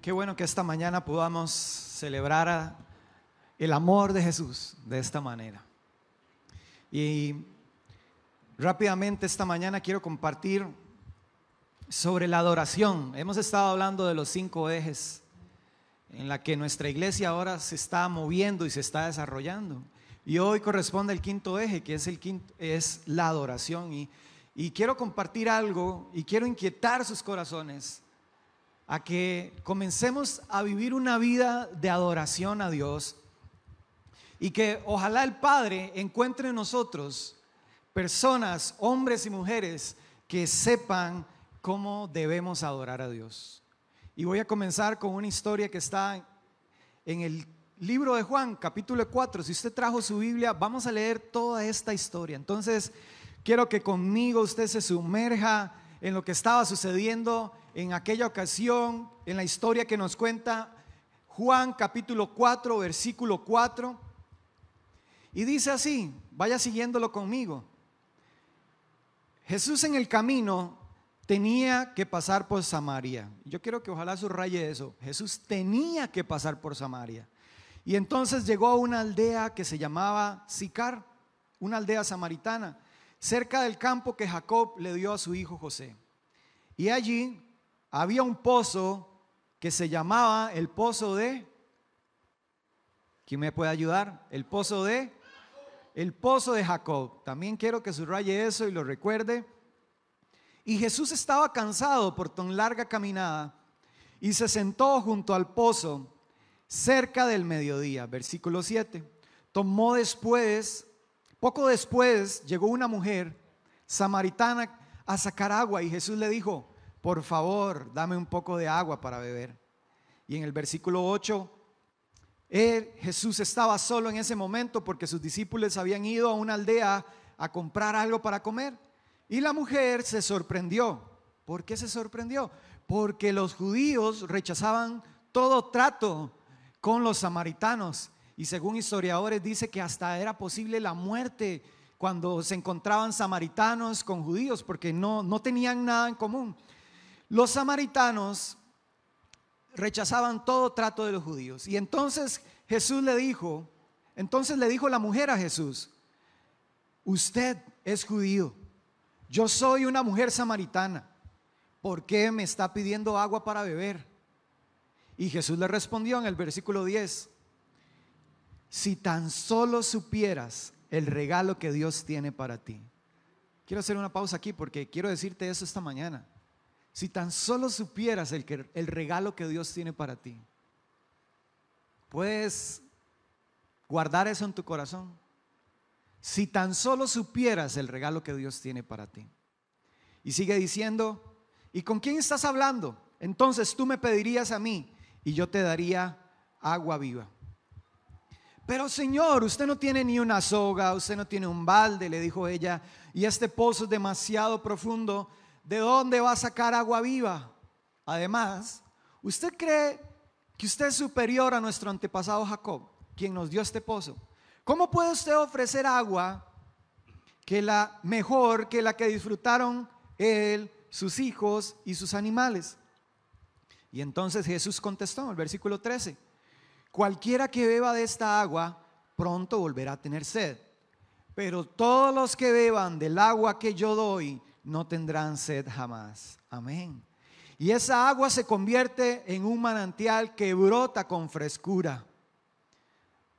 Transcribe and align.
Qué 0.00 0.12
bueno 0.12 0.34
que 0.34 0.44
esta 0.44 0.62
mañana 0.62 1.04
podamos 1.04 1.50
celebrar 1.50 2.74
el 3.58 3.70
amor 3.70 4.14
de 4.14 4.22
Jesús 4.22 4.72
de 4.86 4.98
esta 4.98 5.20
manera. 5.20 5.62
Y 6.90 7.34
rápidamente 8.56 9.26
esta 9.26 9.44
mañana 9.44 9.80
quiero 9.80 10.00
compartir 10.00 10.66
sobre 11.90 12.28
la 12.28 12.38
adoración. 12.38 13.12
Hemos 13.14 13.36
estado 13.36 13.72
hablando 13.72 14.06
de 14.06 14.14
los 14.14 14.30
cinco 14.30 14.70
ejes 14.70 15.20
en 16.14 16.28
la 16.28 16.42
que 16.42 16.56
nuestra 16.56 16.88
iglesia 16.88 17.28
ahora 17.28 17.58
se 17.58 17.74
está 17.74 18.08
moviendo 18.08 18.64
y 18.64 18.70
se 18.70 18.80
está 18.80 19.04
desarrollando. 19.04 19.82
Y 20.24 20.38
hoy 20.38 20.60
corresponde 20.60 21.12
el 21.12 21.20
quinto 21.20 21.58
eje, 21.58 21.82
que 21.82 21.92
es, 21.92 22.06
el 22.06 22.18
quinto, 22.18 22.54
es 22.58 23.02
la 23.04 23.28
adoración. 23.28 23.92
Y, 23.92 24.08
y 24.54 24.70
quiero 24.70 24.96
compartir 24.96 25.50
algo 25.50 26.10
y 26.14 26.24
quiero 26.24 26.46
inquietar 26.46 27.04
sus 27.04 27.22
corazones 27.22 28.02
a 28.92 29.04
que 29.04 29.52
comencemos 29.62 30.42
a 30.48 30.64
vivir 30.64 30.94
una 30.94 31.16
vida 31.16 31.68
de 31.68 31.88
adoración 31.88 32.60
a 32.60 32.70
Dios 32.70 33.14
y 34.40 34.50
que 34.50 34.82
ojalá 34.84 35.22
el 35.22 35.36
Padre 35.36 35.92
encuentre 35.94 36.48
en 36.48 36.56
nosotros 36.56 37.36
personas, 37.92 38.74
hombres 38.78 39.26
y 39.26 39.30
mujeres, 39.30 39.96
que 40.26 40.48
sepan 40.48 41.24
cómo 41.60 42.10
debemos 42.12 42.64
adorar 42.64 43.00
a 43.00 43.08
Dios. 43.08 43.62
Y 44.16 44.24
voy 44.24 44.40
a 44.40 44.44
comenzar 44.44 44.98
con 44.98 45.14
una 45.14 45.28
historia 45.28 45.70
que 45.70 45.78
está 45.78 46.26
en 47.06 47.20
el 47.20 47.46
libro 47.78 48.16
de 48.16 48.24
Juan, 48.24 48.56
capítulo 48.56 49.08
4. 49.08 49.44
Si 49.44 49.52
usted 49.52 49.72
trajo 49.72 50.02
su 50.02 50.18
Biblia, 50.18 50.52
vamos 50.52 50.88
a 50.88 50.92
leer 50.92 51.20
toda 51.20 51.64
esta 51.64 51.94
historia. 51.94 52.34
Entonces, 52.34 52.90
quiero 53.44 53.68
que 53.68 53.82
conmigo 53.82 54.40
usted 54.40 54.66
se 54.66 54.82
sumerja 54.82 55.76
en 56.00 56.14
lo 56.14 56.24
que 56.24 56.32
estaba 56.32 56.64
sucediendo 56.64 57.52
en 57.74 57.92
aquella 57.92 58.26
ocasión, 58.26 59.10
en 59.26 59.36
la 59.36 59.44
historia 59.44 59.84
que 59.84 59.96
nos 59.96 60.16
cuenta 60.16 60.74
Juan 61.26 61.72
capítulo 61.72 62.34
4, 62.34 62.78
versículo 62.78 63.44
4. 63.44 63.98
Y 65.32 65.44
dice 65.44 65.70
así, 65.70 66.12
vaya 66.30 66.58
siguiéndolo 66.58 67.12
conmigo. 67.12 67.64
Jesús 69.44 69.84
en 69.84 69.94
el 69.94 70.08
camino 70.08 70.78
tenía 71.26 71.94
que 71.94 72.06
pasar 72.06 72.48
por 72.48 72.62
Samaria. 72.64 73.30
Yo 73.44 73.62
quiero 73.62 73.82
que 73.82 73.90
ojalá 73.90 74.16
subraye 74.16 74.68
eso. 74.68 74.96
Jesús 75.00 75.40
tenía 75.46 76.08
que 76.08 76.24
pasar 76.24 76.60
por 76.60 76.74
Samaria. 76.74 77.28
Y 77.84 77.96
entonces 77.96 78.44
llegó 78.46 78.66
a 78.66 78.74
una 78.74 79.00
aldea 79.00 79.54
que 79.54 79.64
se 79.64 79.78
llamaba 79.78 80.44
Sicar, 80.48 81.04
una 81.58 81.76
aldea 81.76 82.04
samaritana, 82.04 82.78
cerca 83.20 83.62
del 83.62 83.78
campo 83.78 84.16
que 84.16 84.26
Jacob 84.26 84.74
le 84.78 84.94
dio 84.94 85.12
a 85.12 85.18
su 85.18 85.34
hijo 85.34 85.56
José. 85.56 85.94
Y 86.76 86.88
allí 86.88 87.40
había 87.90 88.22
un 88.22 88.34
pozo 88.34 89.06
que 89.60 89.70
se 89.70 89.88
llamaba 89.88 90.52
el 90.54 90.68
pozo 90.68 91.14
de... 91.14 91.46
¿Quién 93.26 93.40
me 93.40 93.52
puede 93.52 93.70
ayudar? 93.70 94.26
El 94.30 94.44
pozo 94.44 94.84
de... 94.84 95.12
El 95.94 96.14
pozo 96.14 96.54
de 96.54 96.64
Jacob. 96.64 97.22
También 97.24 97.56
quiero 97.56 97.82
que 97.82 97.92
subraye 97.92 98.46
eso 98.46 98.66
y 98.66 98.72
lo 98.72 98.82
recuerde. 98.82 99.44
Y 100.64 100.78
Jesús 100.78 101.12
estaba 101.12 101.52
cansado 101.52 102.14
por 102.14 102.28
tan 102.28 102.56
larga 102.56 102.86
caminada 102.86 103.54
y 104.20 104.32
se 104.32 104.48
sentó 104.48 105.00
junto 105.00 105.34
al 105.34 105.52
pozo 105.52 106.14
cerca 106.66 107.26
del 107.26 107.44
mediodía. 107.44 108.06
Versículo 108.06 108.62
7. 108.62 109.04
Tomó 109.52 109.94
después, 109.94 110.86
poco 111.40 111.66
después, 111.66 112.44
llegó 112.44 112.66
una 112.66 112.86
mujer 112.86 113.36
samaritana 113.86 114.78
a 115.06 115.18
sacar 115.18 115.50
agua 115.50 115.82
y 115.82 115.90
Jesús 115.90 116.16
le 116.18 116.28
dijo, 116.28 116.68
por 117.00 117.22
favor, 117.22 117.92
dame 117.92 118.16
un 118.16 118.26
poco 118.26 118.56
de 118.56 118.68
agua 118.68 119.00
para 119.00 119.18
beber. 119.18 119.58
Y 120.28 120.36
en 120.36 120.44
el 120.44 120.52
versículo 120.52 121.04
8, 121.04 121.50
él, 122.50 122.92
Jesús 122.98 123.40
estaba 123.40 123.78
solo 123.78 124.10
en 124.10 124.16
ese 124.16 124.36
momento 124.36 124.84
porque 124.84 125.06
sus 125.06 125.22
discípulos 125.22 125.76
habían 125.76 126.04
ido 126.04 126.30
a 126.30 126.34
una 126.34 126.54
aldea 126.54 127.04
a 127.38 127.50
comprar 127.50 127.96
algo 127.96 128.20
para 128.20 128.42
comer. 128.42 128.78
Y 129.28 129.40
la 129.40 129.52
mujer 129.52 130.02
se 130.02 130.20
sorprendió. 130.20 131.08
¿Por 131.44 131.64
qué 131.64 131.76
se 131.76 131.88
sorprendió? 131.88 132.50
Porque 132.86 133.32
los 133.32 133.54
judíos 133.54 134.28
rechazaban 134.28 135.02
todo 135.32 135.70
trato 135.70 136.36
con 136.80 137.02
los 137.02 137.18
samaritanos. 137.18 138.10
Y 138.36 138.44
según 138.46 138.76
historiadores 138.76 139.42
dice 139.42 139.70
que 139.70 139.80
hasta 139.80 140.18
era 140.18 140.36
posible 140.38 140.80
la 140.80 140.94
muerte 140.94 141.62
cuando 141.98 142.42
se 142.42 142.54
encontraban 142.54 143.12
samaritanos 143.12 144.02
con 144.02 144.24
judíos, 144.24 144.62
porque 144.62 144.92
no, 144.92 145.22
no 145.22 145.40
tenían 145.40 145.84
nada 145.84 146.08
en 146.08 146.14
común. 146.14 146.56
Los 147.28 147.50
samaritanos 147.50 148.56
rechazaban 149.74 150.44
todo 150.44 150.72
trato 150.72 151.04
de 151.04 151.12
los 151.12 151.22
judíos. 151.22 151.68
Y 151.68 151.76
entonces 151.76 152.42
Jesús 152.68 153.02
le 153.02 153.16
dijo, 153.16 153.68
entonces 154.16 154.58
le 154.58 154.68
dijo 154.68 154.88
la 154.88 154.98
mujer 154.98 155.30
a 155.30 155.38
Jesús, 155.38 155.90
usted 157.04 157.56
es 157.84 158.04
judío, 158.04 158.54
yo 159.28 159.48
soy 159.48 159.84
una 159.84 160.02
mujer 160.02 160.30
samaritana, 160.30 161.08
¿por 161.80 162.04
qué 162.04 162.32
me 162.32 162.42
está 162.42 162.72
pidiendo 162.72 163.16
agua 163.16 163.44
para 163.44 163.62
beber? 163.62 164.06
Y 165.16 165.30
Jesús 165.30 165.58
le 165.58 165.68
respondió 165.68 166.18
en 166.18 166.26
el 166.26 166.34
versículo 166.34 166.84
10, 166.84 167.29
si 168.70 168.94
tan 168.94 169.30
solo 169.30 169.82
supieras 169.82 170.72
el 170.90 171.06
regalo 171.06 171.58
que 171.58 171.72
Dios 171.72 172.04
tiene 172.04 172.30
para 172.30 172.56
ti. 172.56 172.80
Quiero 173.66 173.80
hacer 173.80 173.96
una 173.96 174.12
pausa 174.12 174.36
aquí 174.36 174.52
porque 174.52 174.88
quiero 174.88 175.08
decirte 175.08 175.48
eso 175.50 175.64
esta 175.64 175.80
mañana. 175.80 176.24
Si 176.92 177.08
tan 177.08 177.30
solo 177.32 177.68
supieras 177.68 178.32
el, 178.32 178.44
que, 178.44 178.70
el 178.74 178.86
regalo 178.86 179.34
que 179.34 179.48
Dios 179.48 179.72
tiene 179.74 179.92
para 179.92 180.16
ti, 180.16 180.40
puedes 182.08 182.82
guardar 183.88 184.28
eso 184.28 184.44
en 184.44 184.52
tu 184.52 184.64
corazón. 184.64 185.18
Si 186.20 186.46
tan 186.46 186.74
solo 186.74 187.08
supieras 187.08 187.76
el 187.76 187.88
regalo 187.88 188.22
que 188.22 188.34
Dios 188.34 188.60
tiene 188.60 188.82
para 188.82 189.06
ti. 189.08 189.28
Y 190.22 190.32
sigue 190.32 190.54
diciendo, 190.56 191.44
¿y 191.72 191.82
con 191.82 191.98
quién 191.98 192.18
estás 192.18 192.44
hablando? 192.44 193.00
Entonces 193.18 193.74
tú 193.74 193.84
me 193.84 193.98
pedirías 193.98 194.52
a 194.52 194.58
mí 194.60 194.92
y 195.24 195.32
yo 195.32 195.48
te 195.48 195.62
daría 195.62 196.18
agua 196.60 196.98
viva. 196.98 197.28
Pero 198.70 198.88
Señor, 198.88 199.42
usted 199.42 199.66
no 199.66 199.76
tiene 199.76 200.04
ni 200.04 200.20
una 200.20 200.40
soga, 200.40 200.94
usted 200.94 201.16
no 201.16 201.26
tiene 201.26 201.44
un 201.44 201.66
balde, 201.66 202.08
le 202.08 202.20
dijo 202.20 202.46
ella, 202.46 202.80
y 203.12 203.24
este 203.24 203.48
pozo 203.48 203.82
es 203.82 203.90
demasiado 203.90 204.62
profundo 204.62 205.28
¿de 205.64 205.78
dónde 205.78 206.20
va 206.20 206.30
a 206.30 206.36
sacar 206.36 206.72
agua 206.72 207.00
viva? 207.00 207.50
Además, 208.06 208.80
¿usted 209.22 209.56
cree 209.56 210.00
que 210.56 210.66
usted 210.66 210.86
es 210.86 210.94
superior 210.94 211.52
a 211.52 211.60
nuestro 211.60 211.90
antepasado 211.90 212.46
Jacob, 212.46 212.88
quien 213.16 213.34
nos 213.34 213.50
dio 213.50 213.60
este 213.60 213.80
pozo? 213.80 214.16
¿Cómo 214.62 214.88
puede 214.88 215.10
usted 215.10 215.36
ofrecer 215.36 215.84
agua 215.84 216.46
que 217.44 217.60
la 217.62 217.98
mejor 218.04 218.68
que 218.68 218.82
la 218.82 218.96
que 218.96 219.08
disfrutaron 219.08 219.90
él, 220.16 220.70
sus 220.90 221.18
hijos 221.18 221.74
y 221.84 221.96
sus 221.96 222.14
animales? 222.14 222.76
Y 223.90 224.00
entonces 224.00 224.46
Jesús 224.46 224.80
contestó 224.80 225.28
el 225.28 225.34
versículo 225.34 225.80
13, 225.80 226.16
cualquiera 226.90 227.48
que 227.48 227.66
beba 227.66 227.92
de 227.92 228.02
esta 228.02 228.40
agua 228.40 228.78
pronto 229.16 229.58
volverá 229.58 229.92
a 229.92 230.00
tener 230.00 230.24
sed, 230.24 230.58
pero 231.34 231.64
todos 231.64 232.14
los 232.14 232.36
que 232.36 232.52
beban 232.52 232.98
del 232.98 233.18
agua 233.18 233.58
que 233.58 233.74
yo 233.74 233.94
doy 233.94 234.40
no 234.64 234.86
tendrán 234.86 235.36
sed 235.36 235.66
jamás. 235.68 236.38
Amén. 236.48 237.02
Y 237.58 237.72
esa 237.72 238.08
agua 238.08 238.30
se 238.30 238.44
convierte 238.44 239.22
en 239.26 239.44
un 239.44 239.60
manantial 239.60 240.34
que 240.34 240.54
brota 240.54 241.06
con 241.06 241.28
frescura. 241.28 242.06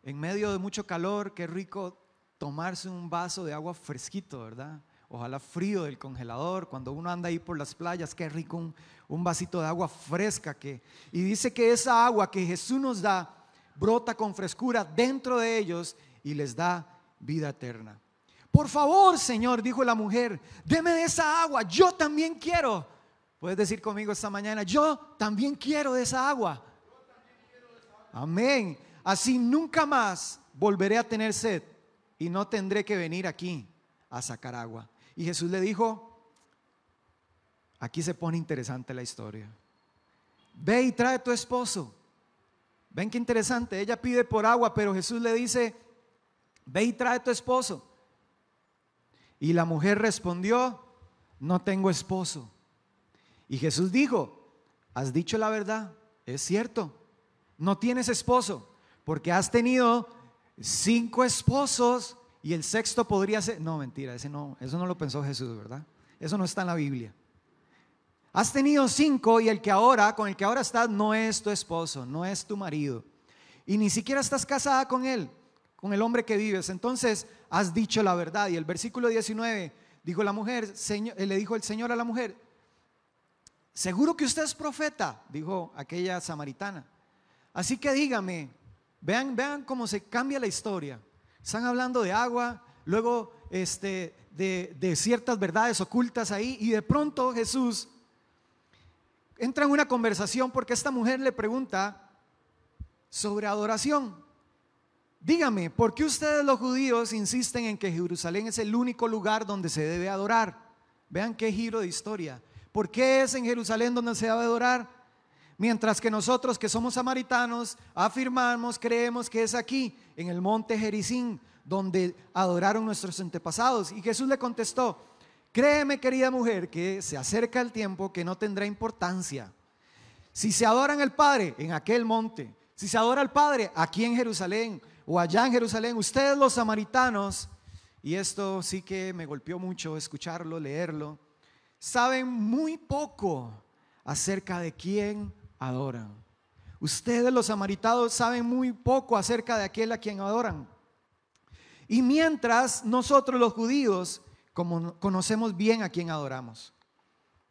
En 0.04 0.20
medio 0.20 0.52
de 0.52 0.60
mucho 0.60 0.86
calor, 0.86 1.34
qué 1.34 1.48
rico 1.48 1.98
tomarse 2.38 2.88
un 2.88 3.10
vaso 3.10 3.44
de 3.44 3.54
agua 3.54 3.74
fresquito, 3.74 4.44
¿verdad? 4.44 4.80
Ojalá 5.10 5.40
frío 5.40 5.84
del 5.84 5.98
congelador, 5.98 6.70
cuando 6.70 6.92
uno 6.92 7.10
anda 7.10 7.30
ahí 7.30 7.40
por 7.40 7.58
las 7.58 7.76
playas, 7.76 8.16
qué 8.16 8.30
rico 8.30 8.58
un, 8.58 8.76
un 9.08 9.24
vasito 9.24 9.60
de 9.60 9.68
agua 9.68 9.88
fresca 9.88 10.54
que 10.54 10.82
y 11.12 11.22
dice 11.22 11.52
que 11.52 11.72
esa 11.72 12.06
agua 12.06 12.32
que 12.32 12.46
Jesús 12.46 12.80
nos 12.80 13.02
da 13.02 13.41
brota 13.76 14.16
con 14.16 14.36
frescura 14.36 14.84
dentro 14.84 15.40
de 15.40 15.58
ellos 15.58 15.96
y 16.24 16.34
les 16.34 16.56
da 16.56 17.00
vida 17.20 17.50
eterna. 17.50 18.00
Por 18.52 18.68
favor, 18.68 19.18
Señor, 19.18 19.62
dijo 19.62 19.84
la 19.84 19.96
mujer, 19.96 20.40
deme 20.66 20.92
de 20.92 21.04
esa 21.04 21.42
agua, 21.42 21.64
yo 21.64 21.94
también 21.94 22.36
quiero. 22.36 22.86
Puedes 23.40 23.58
decir 23.58 23.82
conmigo 23.82 24.12
esta 24.12 24.30
mañana, 24.30 24.64
yo 24.64 24.98
también 25.18 25.56
quiero 25.56 25.94
de 25.94 26.04
esa 26.04 26.30
agua. 26.30 26.64
Amén. 28.12 28.78
Así 29.04 29.40
nunca 29.40 29.86
más 29.86 30.40
volveré 30.54 30.98
a 30.98 31.08
tener 31.08 31.34
sed 31.34 31.64
y 32.20 32.30
no 32.30 32.48
tendré 32.48 32.84
que 32.86 32.98
venir 32.98 33.26
aquí 33.26 33.68
a 34.10 34.22
sacar 34.22 34.54
agua. 34.54 34.90
Y 35.16 35.24
Jesús 35.24 35.50
le 35.50 35.62
dijo, 35.62 36.34
aquí 37.80 38.04
se 38.04 38.14
pone 38.14 38.38
interesante 38.38 38.94
la 38.94 39.02
historia. 39.02 39.50
Ve 40.54 40.84
y 40.84 40.92
trae 40.92 41.20
tu 41.20 41.32
esposo. 41.32 41.96
Ven 42.94 43.10
qué 43.10 43.18
interesante, 43.18 43.80
ella 43.80 44.02
pide 44.02 44.24
por 44.24 44.46
agua, 44.46 44.74
pero 44.74 44.94
Jesús 44.94 45.22
le 45.22 45.34
dice, 45.34 45.76
ve 46.66 46.84
y 46.84 46.94
trae 46.94 47.20
tu 47.20 47.32
esposo. 47.32 47.88
Y 49.40 49.54
la 49.54 49.66
mujer 49.66 50.00
respondió, 50.00 50.84
no 51.40 51.62
tengo 51.62 51.90
esposo. 51.90 52.52
Y 53.48 53.58
Jesús 53.58 53.92
dijo, 53.92 54.54
has 54.94 55.14
dicho 55.14 55.38
la 55.38 55.50
verdad, 55.50 55.94
es 56.26 56.42
cierto, 56.42 56.94
no 57.58 57.78
tienes 57.78 58.10
esposo, 58.10 58.76
porque 59.04 59.32
has 59.32 59.52
tenido 59.52 60.08
cinco 60.60 61.24
esposos 61.24 62.18
y 62.44 62.54
el 62.54 62.64
sexto 62.64 63.08
podría 63.08 63.42
ser, 63.42 63.62
no, 63.62 63.78
mentira, 63.78 64.16
ese 64.16 64.30
no, 64.30 64.58
eso 64.60 64.78
no 64.78 64.86
lo 64.86 64.98
pensó 64.98 65.24
Jesús, 65.24 65.58
¿verdad? 65.58 65.86
Eso 66.20 66.38
no 66.38 66.46
está 66.46 66.62
en 66.62 66.68
la 66.68 66.76
Biblia. 66.76 67.14
Has 68.34 68.54
tenido 68.54 68.88
cinco 68.88 69.42
y 69.42 69.50
el 69.50 69.62
que 69.62 69.72
ahora, 69.72 70.16
con 70.16 70.28
el 70.30 70.38
que 70.38 70.46
ahora 70.46 70.62
estás, 70.62 70.90
no 70.90 71.14
es 71.14 71.42
tu 71.42 71.50
esposo, 71.50 72.06
no 72.06 72.26
es 72.26 72.46
tu 72.46 72.56
marido. 72.56 73.04
Y 73.66 73.78
ni 73.78 73.90
siquiera 73.90 74.22
estás 74.22 74.46
casada 74.46 74.88
con 74.88 75.06
él, 75.06 75.30
con 75.76 75.94
el 75.94 76.02
hombre 76.02 76.24
que 76.24 76.38
vives. 76.38 76.70
Entonces 76.70 77.28
has 77.50 77.74
dicho 77.74 78.02
la 78.02 78.16
verdad. 78.16 78.48
Y 78.48 78.56
el 78.56 78.64
versículo 78.64 79.10
19 79.10 79.74
dijo 80.04 80.24
la 80.24 80.32
mujer, 80.32 80.78
señor, 80.78 81.20
le 81.20 81.36
dijo 81.36 81.58
el 81.58 81.64
Señor 81.64 81.92
a 81.92 81.96
la 81.96 82.06
mujer, 82.06 82.38
seguro 83.74 84.16
que 84.16 84.26
usted 84.26 84.44
es 84.44 84.56
profeta, 84.56 85.22
dijo 85.30 85.74
aquella 85.76 86.22
samaritana. 86.22 86.88
Así 87.54 87.78
que 87.78 87.92
dígame, 87.92 88.50
vean, 89.02 89.36
vean 89.36 89.66
cómo 89.66 89.88
se 89.88 90.04
cambia 90.06 90.40
la 90.40 90.48
historia. 90.48 91.02
Están 91.44 91.66
hablando 91.66 92.02
de 92.02 92.14
agua, 92.14 92.64
luego 92.86 93.34
este, 93.50 94.16
de 94.32 94.96
ciertas 94.96 95.38
verdades 95.38 95.82
ocultas 95.82 96.32
ahí, 96.32 96.56
y 96.62 96.70
de 96.70 96.82
pronto 96.82 97.34
Jesús 97.34 97.90
entra 99.42 99.66
en 99.66 99.72
una 99.72 99.88
conversación 99.88 100.52
porque 100.52 100.74
esta 100.74 100.92
mujer 100.92 101.20
le 101.20 101.32
pregunta 101.32 102.12
sobre 103.10 103.48
adoración. 103.48 104.16
Dígame, 105.20 105.72
¿por 105.72 105.96
qué 105.96 106.04
ustedes 106.04 106.46
los 106.46 106.60
judíos 106.60 107.12
insisten 107.12 107.66
en 107.66 107.78
que 107.78 107.92
Jerusalén 107.92 108.48
es 108.48 108.60
el 108.60 108.76
único 108.76 109.08
lugar 109.08 109.48
donde 109.48 109.70
se 109.70 109.82
debe 109.82 110.10
adorar? 110.10 110.60
Vean 111.10 111.34
qué 111.34 111.52
giro 111.52 111.80
de 111.80 111.88
historia. 111.88 112.40
¿Por 112.72 112.92
qué 112.92 113.24
es 113.24 113.34
en 113.34 113.44
Jerusalén 113.44 113.96
donde 113.96 114.14
se 114.14 114.28
debe 114.28 114.42
adorar? 114.42 114.88
Mientras 115.58 116.00
que 116.00 116.12
nosotros 116.12 116.60
que 116.60 116.70
somos 116.70 116.94
samaritanos 116.94 117.80
afirmamos, 117.96 118.78
creemos 118.78 119.28
que 119.28 119.42
es 119.42 119.56
aquí, 119.56 119.98
en 120.16 120.30
el 120.30 120.40
monte 120.40 120.78
Jericín, 120.78 121.42
donde 121.66 122.16
adoraron 122.36 122.86
nuestros 122.86 123.20
antepasados. 123.20 123.92
Y 123.92 124.04
Jesús 124.04 124.28
le 124.28 124.38
contestó, 124.38 125.04
Créeme, 125.52 126.00
querida 126.00 126.32
mujer, 126.32 126.70
que 126.70 127.02
se 127.02 127.18
acerca 127.18 127.60
el 127.60 127.72
tiempo 127.72 128.14
que 128.14 128.24
no 128.24 128.38
tendrá 128.38 128.66
importancia. 128.66 129.52
Si 130.32 130.52
se 130.52 130.66
adoran 130.66 131.02
al 131.02 131.14
Padre 131.14 131.56
en 131.58 131.74
aquel 131.74 132.06
monte, 132.06 132.56
si 132.74 132.88
se 132.88 132.98
adora 132.98 133.22
al 133.22 133.32
Padre 133.32 133.70
aquí 133.76 134.06
en 134.06 134.16
Jerusalén 134.16 134.82
o 135.06 135.20
allá 135.20 135.46
en 135.46 135.52
Jerusalén, 135.52 135.98
ustedes 135.98 136.38
los 136.38 136.54
samaritanos, 136.54 137.50
y 138.02 138.16
esto 138.16 138.64
sí 138.64 138.82
que 138.82 139.14
me 139.14 139.26
golpeó 139.26 139.60
mucho 139.60 139.98
escucharlo, 139.98 140.60
leerlo, 140.60 141.20
saben 141.78 142.28
muy 142.28 142.78
poco 142.78 143.52
acerca 144.06 144.60
de 144.60 144.72
quién 144.72 145.34
adoran. 145.60 146.16
Ustedes 146.80 147.32
los 147.32 147.48
samaritanos 147.48 148.14
saben 148.14 148.46
muy 148.46 148.72
poco 148.72 149.18
acerca 149.18 149.58
de 149.58 149.66
aquel 149.66 149.92
a 149.92 149.98
quien 149.98 150.22
adoran. 150.22 150.68
Y 151.88 152.02
mientras 152.02 152.86
nosotros 152.86 153.40
los 153.40 153.54
judíos 153.54 154.22
como 154.54 155.00
conocemos 155.00 155.56
bien 155.56 155.84
a 155.84 155.90
quien 155.90 156.10
adoramos, 156.10 156.74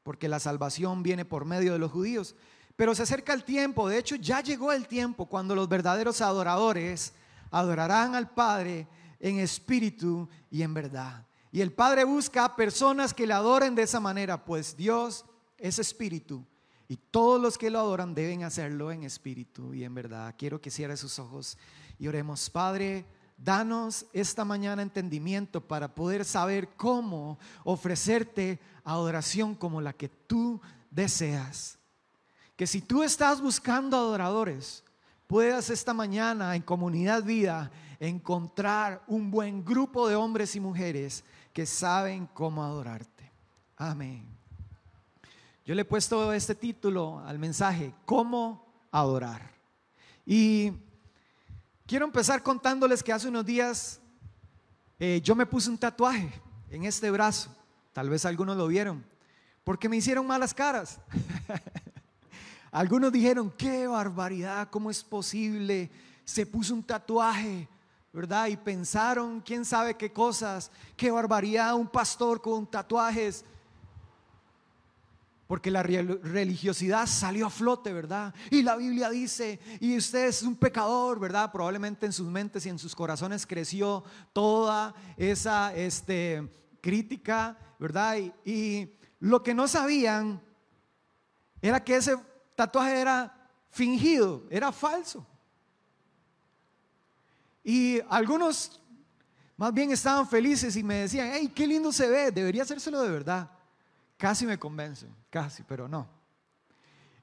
porque 0.02 0.28
la 0.28 0.40
salvación 0.40 1.02
viene 1.02 1.24
por 1.24 1.44
medio 1.44 1.72
de 1.72 1.78
los 1.78 1.90
judíos. 1.90 2.34
Pero 2.76 2.94
se 2.94 3.02
acerca 3.02 3.32
el 3.32 3.44
tiempo, 3.44 3.88
de 3.88 3.98
hecho 3.98 4.16
ya 4.16 4.40
llegó 4.40 4.72
el 4.72 4.88
tiempo 4.88 5.26
cuando 5.26 5.54
los 5.54 5.68
verdaderos 5.68 6.20
adoradores 6.20 7.12
adorarán 7.50 8.14
al 8.14 8.30
Padre 8.30 8.88
en 9.18 9.38
espíritu 9.38 10.28
y 10.50 10.62
en 10.62 10.72
verdad. 10.72 11.26
Y 11.52 11.60
el 11.60 11.72
Padre 11.72 12.04
busca 12.04 12.56
personas 12.56 13.12
que 13.12 13.26
le 13.26 13.34
adoren 13.34 13.74
de 13.74 13.82
esa 13.82 14.00
manera, 14.00 14.44
pues 14.44 14.76
Dios 14.76 15.24
es 15.58 15.78
espíritu 15.78 16.46
y 16.90 16.96
todos 16.96 17.40
los 17.40 17.56
que 17.56 17.70
lo 17.70 17.78
adoran 17.78 18.16
deben 18.16 18.42
hacerlo 18.42 18.90
en 18.90 19.04
espíritu 19.04 19.72
y 19.72 19.84
en 19.84 19.94
verdad. 19.94 20.34
Quiero 20.36 20.60
que 20.60 20.72
cierre 20.72 20.96
sus 20.96 21.20
ojos 21.20 21.56
y 22.00 22.08
oremos, 22.08 22.50
Padre. 22.50 23.04
Danos 23.42 24.04
esta 24.12 24.44
mañana 24.44 24.82
entendimiento 24.82 25.62
para 25.66 25.94
poder 25.94 26.26
saber 26.26 26.68
cómo 26.76 27.38
ofrecerte 27.64 28.60
adoración 28.84 29.54
como 29.54 29.80
la 29.80 29.94
que 29.94 30.10
tú 30.10 30.60
deseas. 30.90 31.78
Que 32.54 32.66
si 32.66 32.82
tú 32.82 33.02
estás 33.02 33.40
buscando 33.40 33.96
adoradores, 33.96 34.84
puedas 35.26 35.70
esta 35.70 35.94
mañana 35.94 36.54
en 36.54 36.60
comunidad 36.60 37.22
vida 37.22 37.70
encontrar 37.98 39.02
un 39.06 39.30
buen 39.30 39.64
grupo 39.64 40.06
de 40.06 40.16
hombres 40.16 40.54
y 40.54 40.60
mujeres 40.60 41.24
que 41.54 41.64
saben 41.64 42.26
cómo 42.34 42.62
adorarte. 42.62 43.32
Amén. 43.74 44.26
Yo 45.64 45.74
le 45.74 45.80
he 45.80 45.86
puesto 45.86 46.30
este 46.34 46.54
título 46.54 47.20
al 47.20 47.38
mensaje, 47.38 47.94
¿cómo 48.04 48.66
adorar? 48.90 49.50
Y 50.26 50.72
Quiero 51.90 52.04
empezar 52.04 52.40
contándoles 52.40 53.02
que 53.02 53.12
hace 53.12 53.26
unos 53.26 53.44
días 53.44 53.98
eh, 55.00 55.20
yo 55.24 55.34
me 55.34 55.44
puse 55.44 55.68
un 55.68 55.76
tatuaje 55.76 56.30
en 56.70 56.84
este 56.84 57.10
brazo. 57.10 57.52
Tal 57.92 58.08
vez 58.08 58.24
algunos 58.24 58.56
lo 58.56 58.68
vieron. 58.68 59.04
Porque 59.64 59.88
me 59.88 59.96
hicieron 59.96 60.24
malas 60.24 60.54
caras. 60.54 61.00
algunos 62.70 63.10
dijeron, 63.10 63.52
qué 63.58 63.88
barbaridad, 63.88 64.68
¿cómo 64.70 64.88
es 64.88 65.02
posible? 65.02 65.90
Se 66.24 66.46
puso 66.46 66.74
un 66.74 66.84
tatuaje, 66.84 67.68
¿verdad? 68.12 68.46
Y 68.46 68.56
pensaron, 68.56 69.40
quién 69.40 69.64
sabe 69.64 69.96
qué 69.96 70.12
cosas, 70.12 70.70
qué 70.96 71.10
barbaridad, 71.10 71.74
un 71.74 71.88
pastor 71.88 72.40
con 72.40 72.70
tatuajes 72.70 73.44
porque 75.50 75.72
la 75.72 75.82
religiosidad 75.82 77.08
salió 77.08 77.48
a 77.48 77.50
flote, 77.50 77.92
¿verdad? 77.92 78.32
Y 78.52 78.62
la 78.62 78.76
Biblia 78.76 79.10
dice, 79.10 79.58
y 79.80 79.96
usted 79.96 80.28
es 80.28 80.44
un 80.44 80.54
pecador, 80.54 81.18
¿verdad? 81.18 81.50
Probablemente 81.50 82.06
en 82.06 82.12
sus 82.12 82.28
mentes 82.28 82.64
y 82.66 82.68
en 82.68 82.78
sus 82.78 82.94
corazones 82.94 83.48
creció 83.48 84.04
toda 84.32 84.94
esa 85.16 85.74
este, 85.74 86.48
crítica, 86.80 87.58
¿verdad? 87.80 88.18
y 88.44 88.92
lo 89.18 89.42
que 89.42 89.52
no 89.52 89.66
sabían 89.66 90.40
era 91.60 91.82
que 91.82 91.96
ese 91.96 92.16
tatuaje 92.54 93.00
era 93.00 93.50
fingido, 93.70 94.46
era 94.50 94.70
falso. 94.70 95.26
Y 97.64 97.98
algunos 98.08 98.80
más 99.56 99.74
bien 99.74 99.90
estaban 99.90 100.28
felices 100.28 100.76
y 100.76 100.84
me 100.84 100.94
decían, 100.94 101.32
hey, 101.34 101.50
qué 101.52 101.66
lindo 101.66 101.90
se 101.90 102.08
ve, 102.08 102.30
debería 102.30 102.62
hacérselo 102.62 103.02
de 103.02 103.10
verdad. 103.10 103.50
Casi 104.20 104.44
me 104.44 104.58
convencen, 104.58 105.08
casi, 105.30 105.62
pero 105.62 105.88
no. 105.88 106.06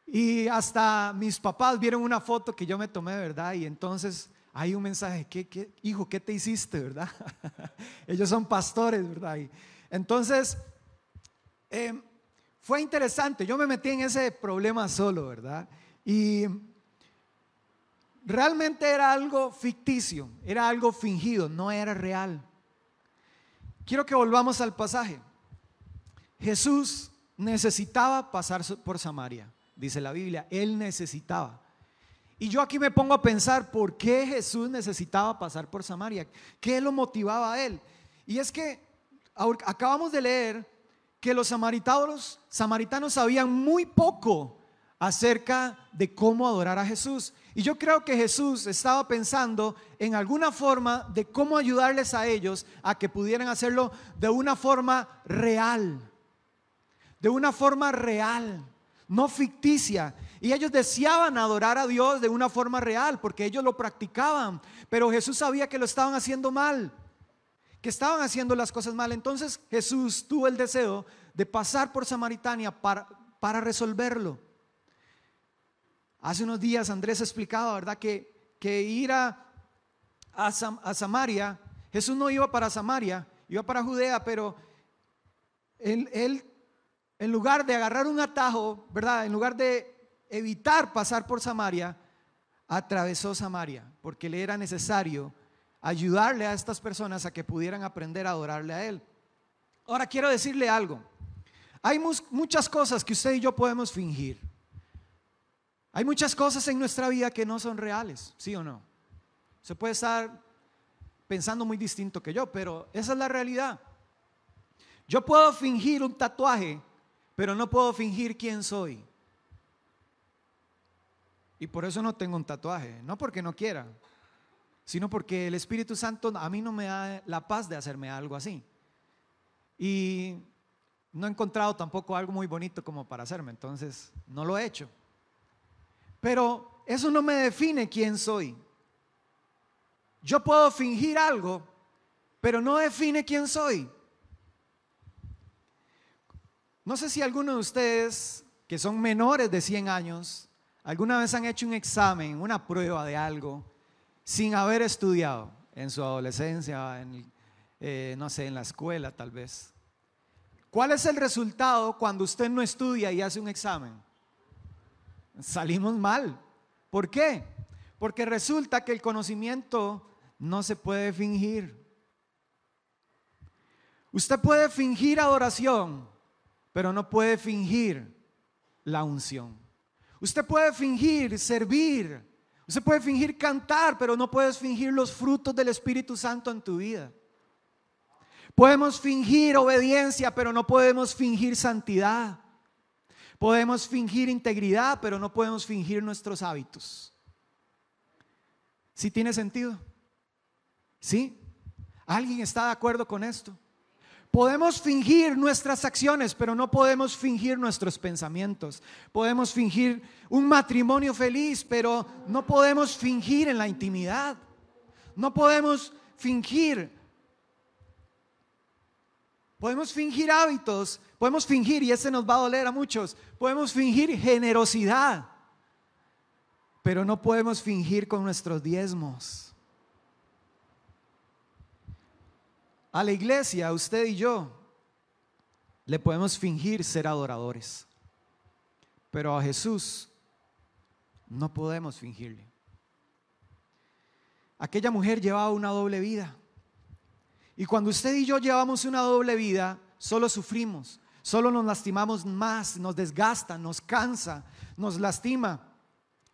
Y 0.08 0.48
hasta 0.48 1.14
mis 1.16 1.40
papás 1.40 1.80
vieron 1.80 2.02
una 2.02 2.20
foto 2.20 2.56
que 2.56 2.66
yo 2.66 2.76
me 2.76 2.88
tomé, 2.88 3.16
¿verdad? 3.16 3.54
Y 3.54 3.68
entonces 3.68 4.32
hay 4.52 4.74
un 4.74 4.82
mensaje, 4.82 5.28
¿qué, 5.30 5.76
hijo, 5.84 6.10
¿qué 6.10 6.20
te 6.20 6.34
hiciste, 6.34 6.80
verdad? 6.80 7.08
Ellos 8.08 8.28
son 8.28 8.48
pastores, 8.48 9.08
¿verdad? 9.08 9.36
Y 9.38 9.48
entonces, 9.92 10.58
em, 11.70 12.02
fue 12.62 12.82
interesante, 12.82 13.46
yo 13.46 13.60
me 13.60 13.68
metí 13.68 13.90
en 13.90 14.02
ese 14.02 14.32
problema 14.32 14.90
solo, 14.90 15.28
¿verdad? 15.28 15.70
Y 16.04 16.48
realmente 18.26 18.90
era 18.90 19.14
algo 19.14 19.52
ficticio, 19.52 20.32
era 20.44 20.68
algo 20.68 20.92
fingido, 20.92 21.48
no 21.48 21.70
era 21.70 21.94
real. 21.94 22.44
Quiero 23.86 24.04
que 24.04 24.16
volvamos 24.16 24.62
al 24.62 24.76
pasaje. 24.76 25.22
Jesús 26.40 27.12
necesitaba 27.36 28.32
pasar 28.32 28.64
por 28.84 29.00
Samaria, 29.00 29.52
dice 29.76 30.02
la 30.02 30.12
Biblia, 30.12 30.48
él 30.50 30.78
necesitaba. 30.78 31.62
Y 32.40 32.50
yo 32.50 32.62
aquí 32.62 32.78
me 32.78 32.92
pongo 32.92 33.14
a 33.14 33.22
pensar 33.22 33.72
por 33.72 33.98
qué 33.98 34.28
Jesús 34.28 34.70
necesitaba 34.70 35.40
pasar 35.40 35.70
por 35.70 35.84
Samaria, 35.84 36.28
qué 36.60 36.80
lo 36.80 36.92
motivaba 36.92 37.54
a 37.54 37.66
él. 37.66 37.82
Y 38.26 38.38
es 38.38 38.52
que 38.52 38.80
acabamos 39.66 40.12
de 40.12 40.22
leer 40.22 40.78
que 41.20 41.34
los 41.34 41.48
samaritanos, 41.48 42.40
samaritanos 42.48 43.14
sabían 43.14 43.52
muy 43.52 43.86
poco 43.88 44.60
acerca 45.00 45.78
de 45.92 46.14
cómo 46.14 46.48
adorar 46.48 46.78
a 46.78 46.86
Jesús. 46.86 47.34
Y 47.56 47.64
yo 47.64 47.78
creo 47.80 48.06
que 48.06 48.16
Jesús 48.16 48.68
estaba 48.68 49.08
pensando 49.08 49.76
en 49.98 50.14
alguna 50.14 50.52
forma 50.52 51.08
de 51.14 51.26
cómo 51.26 51.58
ayudarles 51.58 52.14
a 52.14 52.28
ellos 52.28 52.68
a 52.84 52.98
que 52.98 53.10
pudieran 53.10 53.48
hacerlo 53.48 53.92
de 54.20 54.30
una 54.30 54.56
forma 54.56 55.08
real 55.26 56.00
de 57.20 57.30
una 57.30 57.52
forma 57.52 57.92
real, 57.92 58.64
no 59.08 59.28
ficticia. 59.28 60.16
Y 60.40 60.54
ellos 60.54 60.72
deseaban 60.72 61.38
adorar 61.38 61.78
a 61.78 61.88
Dios 61.88 62.22
de 62.22 62.30
una 62.30 62.50
forma 62.50 62.80
real 62.80 63.20
porque 63.20 63.46
ellos 63.46 63.64
lo 63.64 63.76
practicaban. 63.76 64.62
Pero 64.90 65.10
Jesús 65.10 65.38
sabía 65.38 65.68
que 65.68 65.80
lo 65.80 65.86
estaban 65.86 66.14
haciendo 66.14 66.52
mal, 66.52 66.92
que 67.82 67.90
estaban 67.90 68.22
haciendo 68.22 68.56
las 68.56 68.72
cosas 68.72 68.94
mal. 68.94 69.12
Entonces 69.12 69.60
Jesús 69.70 70.28
tuvo 70.28 70.48
el 70.48 70.58
deseo 70.58 71.06
de 71.34 71.46
pasar 71.46 71.92
por 71.92 72.06
Samaritania 72.06 72.72
para, 72.72 73.08
para 73.40 73.62
resolverlo. 73.62 74.40
Hace 76.20 76.44
unos 76.44 76.60
días 76.60 76.90
Andrés 76.90 77.22
explicaba, 77.22 77.74
¿verdad? 77.76 77.98
Que, 77.98 78.56
que 78.60 78.82
ir 78.82 79.12
a, 79.12 79.46
a, 80.34 80.48
a 80.48 80.94
Samaria, 80.94 81.60
Jesús 81.92 82.16
no 82.16 82.30
iba 82.30 82.52
para 82.52 82.70
Samaria, 82.70 83.28
iba 83.48 83.64
para 83.64 83.84
Judea, 83.84 84.24
pero 84.24 84.56
él, 85.80 86.10
él 86.12 86.44
en 87.20 87.32
lugar 87.32 87.66
de 87.66 87.76
agarrar 87.76 88.08
un 88.08 88.20
atajo, 88.20 88.88
¿verdad? 88.92 89.26
En 89.26 89.34
lugar 89.34 89.56
de 89.56 89.96
evitar 90.30 90.94
pasar 90.94 91.26
por 91.26 91.42
Samaria, 91.42 91.98
atravesó 92.68 93.34
Samaria, 93.34 93.84
porque 94.02 94.30
le 94.30 94.42
era 94.42 94.58
necesario 94.58 95.34
ayudarle 95.82 96.46
a 96.46 96.54
estas 96.54 96.82
personas 96.82 97.26
a 97.26 97.32
que 97.32 97.44
pudieran 97.44 97.84
aprender 97.84 98.28
a 98.28 98.32
adorarle 98.32 98.74
a 98.74 98.86
Él. 98.86 99.02
Ahora 99.86 100.06
quiero 100.06 100.30
decirle 100.30 100.70
algo. 100.70 101.02
Hay 101.82 102.00
muchas 102.30 102.68
cosas 102.68 103.06
que 103.06 103.14
usted 103.14 103.34
y 103.34 103.40
yo 103.40 103.56
podemos 103.56 103.92
fingir. 103.92 104.40
Hay 105.94 106.04
muchas 106.04 106.36
cosas 106.36 106.68
en 106.68 106.78
nuestra 106.78 107.08
vida 107.10 107.32
que 107.32 107.46
no 107.46 107.58
son 107.58 107.78
reales, 107.78 108.34
¿sí 108.38 108.56
o 108.56 108.64
no? 108.64 108.82
Se 109.62 109.76
puede 109.76 109.94
estar 109.94 110.44
pensando 111.28 111.66
muy 111.66 111.78
distinto 111.78 112.22
que 112.22 112.34
yo, 112.34 112.52
pero 112.52 112.90
esa 112.94 113.14
es 113.14 113.18
la 113.18 113.28
realidad. 113.28 113.80
Yo 115.08 115.26
puedo 115.26 115.54
fingir 115.54 116.04
un 116.04 116.18
tatuaje, 116.18 116.82
pero 117.38 117.54
no 117.54 117.70
puedo 117.70 117.94
fingir 117.94 118.36
quién 118.36 118.64
soy. 118.64 119.06
Y 121.60 121.68
por 121.68 121.86
eso 121.86 122.02
no 122.02 122.16
tengo 122.16 122.36
un 122.36 122.44
tatuaje, 122.44 123.00
no 123.04 123.16
porque 123.16 123.44
no 123.44 123.56
quiera, 123.56 123.86
sino 124.84 125.08
porque 125.08 125.46
el 125.46 125.54
Espíritu 125.54 125.96
Santo 125.96 126.34
a 126.36 126.50
mí 126.50 126.64
no 126.64 126.72
me 126.72 126.86
da 126.86 127.22
la 127.28 127.48
paz 127.48 127.70
de 127.70 127.76
hacerme 127.76 128.10
algo 128.10 128.36
así. 128.36 128.64
Y 129.78 130.40
no 131.14 131.28
he 131.28 131.30
encontrado 131.30 131.76
tampoco 131.76 132.16
algo 132.16 132.34
muy 132.34 132.48
bonito 132.48 132.84
como 132.84 133.08
para 133.08 133.22
hacerme, 133.22 133.52
entonces 133.52 134.12
no 134.26 134.44
lo 134.44 134.58
he 134.58 134.66
hecho. 134.66 134.90
Pero 136.20 136.82
eso 136.88 137.12
no 137.12 137.22
me 137.22 137.36
define 137.36 137.88
quién 137.88 138.18
soy. 138.18 138.58
Yo 140.24 140.44
puedo 140.44 140.72
fingir 140.72 141.20
algo, 141.20 141.62
pero 142.42 142.62
no 142.62 142.78
define 142.78 143.24
quién 143.24 143.48
soy. 143.48 143.88
No 146.88 146.96
sé 146.96 147.10
si 147.10 147.22
alguno 147.22 147.52
de 147.52 147.58
ustedes 147.58 148.46
que 148.66 148.80
son 148.80 148.98
menores 149.02 149.52
de 149.52 149.60
100 149.60 149.90
años, 149.90 150.48
alguna 150.84 151.20
vez 151.20 151.34
han 151.34 151.44
hecho 151.44 151.68
un 151.68 151.74
examen, 151.74 152.40
una 152.40 152.66
prueba 152.66 153.04
de 153.04 153.18
algo, 153.18 153.62
sin 154.24 154.56
haber 154.56 154.82
estudiado 154.82 155.52
en 155.74 155.90
su 155.90 156.02
adolescencia, 156.02 157.02
en, 157.02 157.30
eh, 157.82 158.16
no 158.18 158.30
sé, 158.30 158.46
en 158.46 158.56
la 158.56 158.62
escuela 158.62 159.12
tal 159.12 159.32
vez. 159.32 159.74
¿Cuál 160.70 160.94
es 160.94 161.06
el 161.06 161.18
resultado 161.18 161.98
cuando 161.98 162.24
usted 162.24 162.50
no 162.50 162.62
estudia 162.62 163.12
y 163.12 163.22
hace 163.22 163.42
un 163.42 163.50
examen? 163.50 164.02
Salimos 165.42 165.94
mal. 165.94 166.40
¿Por 166.90 167.10
qué? 167.10 167.44
Porque 168.00 168.26
resulta 168.26 168.86
que 168.86 168.94
el 168.94 169.02
conocimiento 169.02 170.10
no 170.40 170.64
se 170.64 170.78
puede 170.78 171.12
fingir. 171.12 171.86
Usted 174.14 174.40
puede 174.40 174.70
fingir 174.70 175.20
adoración, 175.20 176.16
pero 176.78 176.94
no 176.94 177.10
puede 177.10 177.40
fingir 177.40 178.16
la 178.84 179.04
unción. 179.04 179.58
Usted 180.22 180.46
puede 180.46 180.72
fingir 180.72 181.40
servir. 181.40 182.24
Usted 182.68 182.84
puede 182.84 183.02
fingir 183.02 183.36
cantar, 183.36 183.98
pero 183.98 184.16
no 184.16 184.30
puedes 184.30 184.60
fingir 184.60 184.94
los 184.94 185.12
frutos 185.12 185.56
del 185.56 185.70
Espíritu 185.70 186.16
Santo 186.16 186.52
en 186.52 186.62
tu 186.62 186.78
vida. 186.78 187.12
Podemos 188.54 189.02
fingir 189.02 189.58
obediencia, 189.58 190.36
pero 190.36 190.54
no 190.54 190.68
podemos 190.68 191.16
fingir 191.16 191.56
santidad. 191.56 192.42
Podemos 193.40 193.88
fingir 193.88 194.30
integridad, 194.30 195.00
pero 195.02 195.18
no 195.18 195.34
podemos 195.34 195.66
fingir 195.66 196.04
nuestros 196.04 196.44
hábitos. 196.44 197.12
¿Sí 198.94 199.10
tiene 199.10 199.34
sentido? 199.34 199.80
¿Sí? 201.00 201.42
¿Alguien 202.06 202.42
está 202.42 202.68
de 202.68 202.72
acuerdo 202.74 203.08
con 203.08 203.24
esto? 203.24 203.58
Podemos 204.38 204.80
fingir 204.80 205.36
nuestras 205.36 205.84
acciones, 205.84 206.36
pero 206.36 206.54
no 206.54 206.70
podemos 206.70 207.18
fingir 207.18 207.58
nuestros 207.58 207.98
pensamientos. 207.98 208.84
Podemos 209.12 209.52
fingir 209.52 210.00
un 210.30 210.48
matrimonio 210.48 211.12
feliz, 211.16 211.64
pero 211.64 212.06
no 212.28 212.46
podemos 212.46 212.96
fingir 212.96 213.48
en 213.48 213.58
la 213.58 213.68
intimidad. 213.68 214.38
No 215.16 215.34
podemos 215.34 215.92
fingir. 216.18 216.88
Podemos 219.58 219.92
fingir 219.92 220.30
hábitos, 220.30 221.02
podemos 221.18 221.44
fingir, 221.44 221.82
y 221.82 221.92
ese 221.92 222.12
nos 222.12 222.24
va 222.24 222.36
a 222.36 222.42
doler 222.42 222.68
a 222.68 222.72
muchos, 222.72 223.18
podemos 223.40 223.74
fingir 223.74 224.16
generosidad, 224.20 225.26
pero 226.84 227.04
no 227.04 227.20
podemos 227.20 227.60
fingir 227.60 228.08
con 228.08 228.24
nuestros 228.24 228.62
diezmos. 228.62 229.47
A 232.98 233.04
la 233.04 233.12
iglesia, 233.12 233.72
usted 233.74 234.06
y 234.06 234.16
yo, 234.16 234.52
le 235.86 236.00
podemos 236.00 236.36
fingir 236.36 236.84
ser 236.84 237.06
adoradores, 237.06 237.86
pero 239.12 239.38
a 239.38 239.44
Jesús 239.44 240.10
no 241.28 241.54
podemos 241.54 242.00
fingirle. 242.00 242.44
Aquella 244.58 244.90
mujer 244.90 245.22
llevaba 245.22 245.52
una 245.52 245.70
doble 245.70 246.00
vida. 246.00 246.36
Y 247.56 247.66
cuando 247.66 247.92
usted 247.92 248.16
y 248.16 248.26
yo 248.26 248.40
llevamos 248.40 248.84
una 248.84 249.02
doble 249.02 249.36
vida, 249.36 249.78
solo 250.00 250.28
sufrimos, 250.28 251.00
solo 251.22 251.52
nos 251.52 251.66
lastimamos 251.66 252.26
más, 252.26 252.78
nos 252.78 252.96
desgasta, 252.96 253.60
nos 253.60 253.80
cansa, 253.80 254.44
nos 254.76 255.00
lastima. 255.00 255.72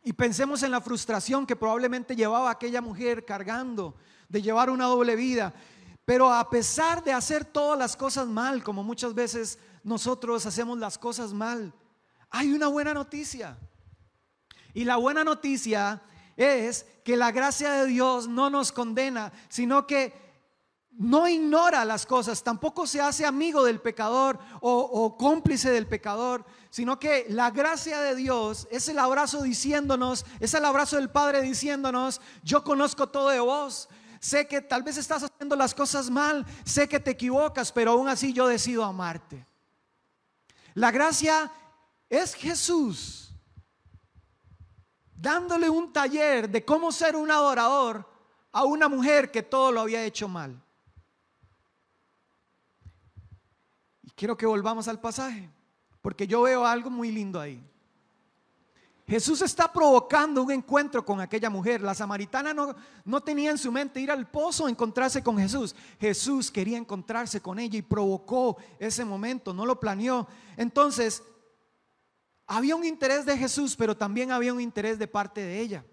Y 0.02 0.14
pensemos 0.14 0.64
en 0.64 0.72
la 0.72 0.80
frustración 0.80 1.46
que 1.46 1.58
probablemente 1.58 2.16
llevaba 2.16 2.50
aquella 2.50 2.80
mujer 2.80 3.26
cargando 3.26 3.98
de 4.30 4.42
llevar 4.42 4.70
una 4.70 4.86
doble 4.86 5.18
vida. 5.18 5.54
Pero 6.06 6.32
a 6.32 6.50
pesar 6.50 7.04
de 7.04 7.14
hacer 7.14 7.46
todas 7.46 7.80
las 7.80 7.96
cosas 7.96 8.28
mal, 8.28 8.64
como 8.64 8.84
muchas 8.84 9.14
veces 9.14 9.58
nosotros 9.84 10.46
hacemos 10.46 10.78
las 10.78 10.98
cosas 10.98 11.34
mal, 11.34 11.74
hay 12.30 12.52
una 12.52 12.68
buena 12.68 12.94
noticia. 12.94 13.58
Y 14.74 14.84
la 14.84 14.98
buena 14.98 15.24
noticia 15.24 16.02
es 16.36 16.86
que 17.04 17.16
la 17.16 17.32
gracia 17.32 17.72
de 17.74 17.86
Dios 17.88 18.28
no 18.28 18.50
nos 18.50 18.72
condena, 18.72 19.32
sino 19.50 19.86
que 19.88 20.24
no 20.98 21.28
ignora 21.28 21.86
las 21.86 22.06
cosas, 22.06 22.44
tampoco 22.44 22.86
se 22.86 23.02
hace 23.02 23.26
amigo 23.26 23.64
del 23.64 23.82
pecador 23.82 24.38
o, 24.62 25.18
cómplice 25.18 25.72
del 25.72 25.88
pecador, 25.88 26.46
sino 26.70 27.00
que 27.00 27.26
la 27.30 27.50
gracia 27.50 28.00
de 28.00 28.16
Dios 28.16 28.68
es 28.70 28.88
el 28.90 29.00
abrazo 29.00 29.42
diciéndonos, 29.42 30.26
es 30.40 30.54
el 30.54 30.66
abrazo 30.66 30.98
del 30.98 31.10
Padre 31.10 31.42
diciéndonos, 31.42 32.22
yo 32.44 32.64
conozco 32.64 33.10
todo 33.10 33.30
de 33.30 33.40
vos, 33.40 33.90
sé 34.24 34.48
que 34.48 34.62
tal 34.62 34.84
vez 34.84 34.96
estás 34.96 35.22
haciendo 35.22 35.54
las 35.58 35.76
cosas 35.76 36.10
mal, 36.10 36.46
sé 36.64 36.88
que 36.88 37.02
te 37.02 37.12
equivocas, 37.12 37.74
pero 37.74 37.92
aún 37.92 38.08
así 38.08 38.32
yo 38.32 38.48
decido 38.48 38.86
amarte. 38.86 39.46
La 40.76 40.92
gracia 40.92 41.52
es 42.10 42.34
Jesús 42.34 43.34
dándole 45.14 45.70
un 45.70 45.92
taller 45.92 46.50
de 46.50 46.64
cómo 46.64 46.94
ser 46.94 47.18
un 47.18 47.30
adorador 47.32 48.10
a 48.54 48.64
una 48.64 48.88
mujer 48.88 49.30
que 49.30 49.44
todo 49.44 49.74
lo 49.74 49.82
había 49.82 50.06
hecho 50.06 50.30
mal. 50.30 50.58
Y 54.04 54.12
quiero 54.12 54.38
que 54.38 54.46
volvamos 54.46 54.88
al 54.88 55.02
pasaje, 55.02 55.50
porque 56.02 56.28
yo 56.28 56.44
veo 56.44 56.66
algo 56.66 56.90
muy 56.90 57.12
lindo 57.12 57.42
ahí. 57.42 57.62
Jesús 59.06 59.42
está 59.42 59.72
provocando 59.72 60.44
un 60.44 60.52
encuentro 60.52 61.04
con 61.04 61.20
aquella 61.20 61.50
mujer. 61.50 61.82
La 61.82 61.94
samaritana 61.94 62.54
no, 62.54 62.74
no 63.04 63.22
tenía 63.22 63.52
en 63.52 63.58
su 63.58 63.72
mente 63.72 64.00
ir 64.00 64.10
al 64.10 64.30
pozo 64.30 64.66
a 64.66 64.70
encontrarse 64.70 65.22
con 65.22 65.38
Jesús. 65.38 65.76
Jesús 66.00 66.50
quería 66.50 66.78
encontrarse 66.78 67.42
con 67.42 67.60
ella 67.60 67.78
y 67.78 67.82
provocó 67.82 68.58
ese 68.80 69.04
momento, 69.04 69.54
no 69.54 69.66
lo 69.66 69.80
planeó. 69.80 70.28
Entonces, 70.56 71.22
había 72.48 72.76
un 72.76 72.86
interés 72.86 73.26
de 73.26 73.38
Jesús, 73.38 73.76
pero 73.76 73.96
también 73.98 74.32
había 74.32 74.54
un 74.54 74.62
interés 74.62 74.98
de 74.98 75.08
parte 75.08 75.42
de 75.42 75.60
ella. 75.60 75.86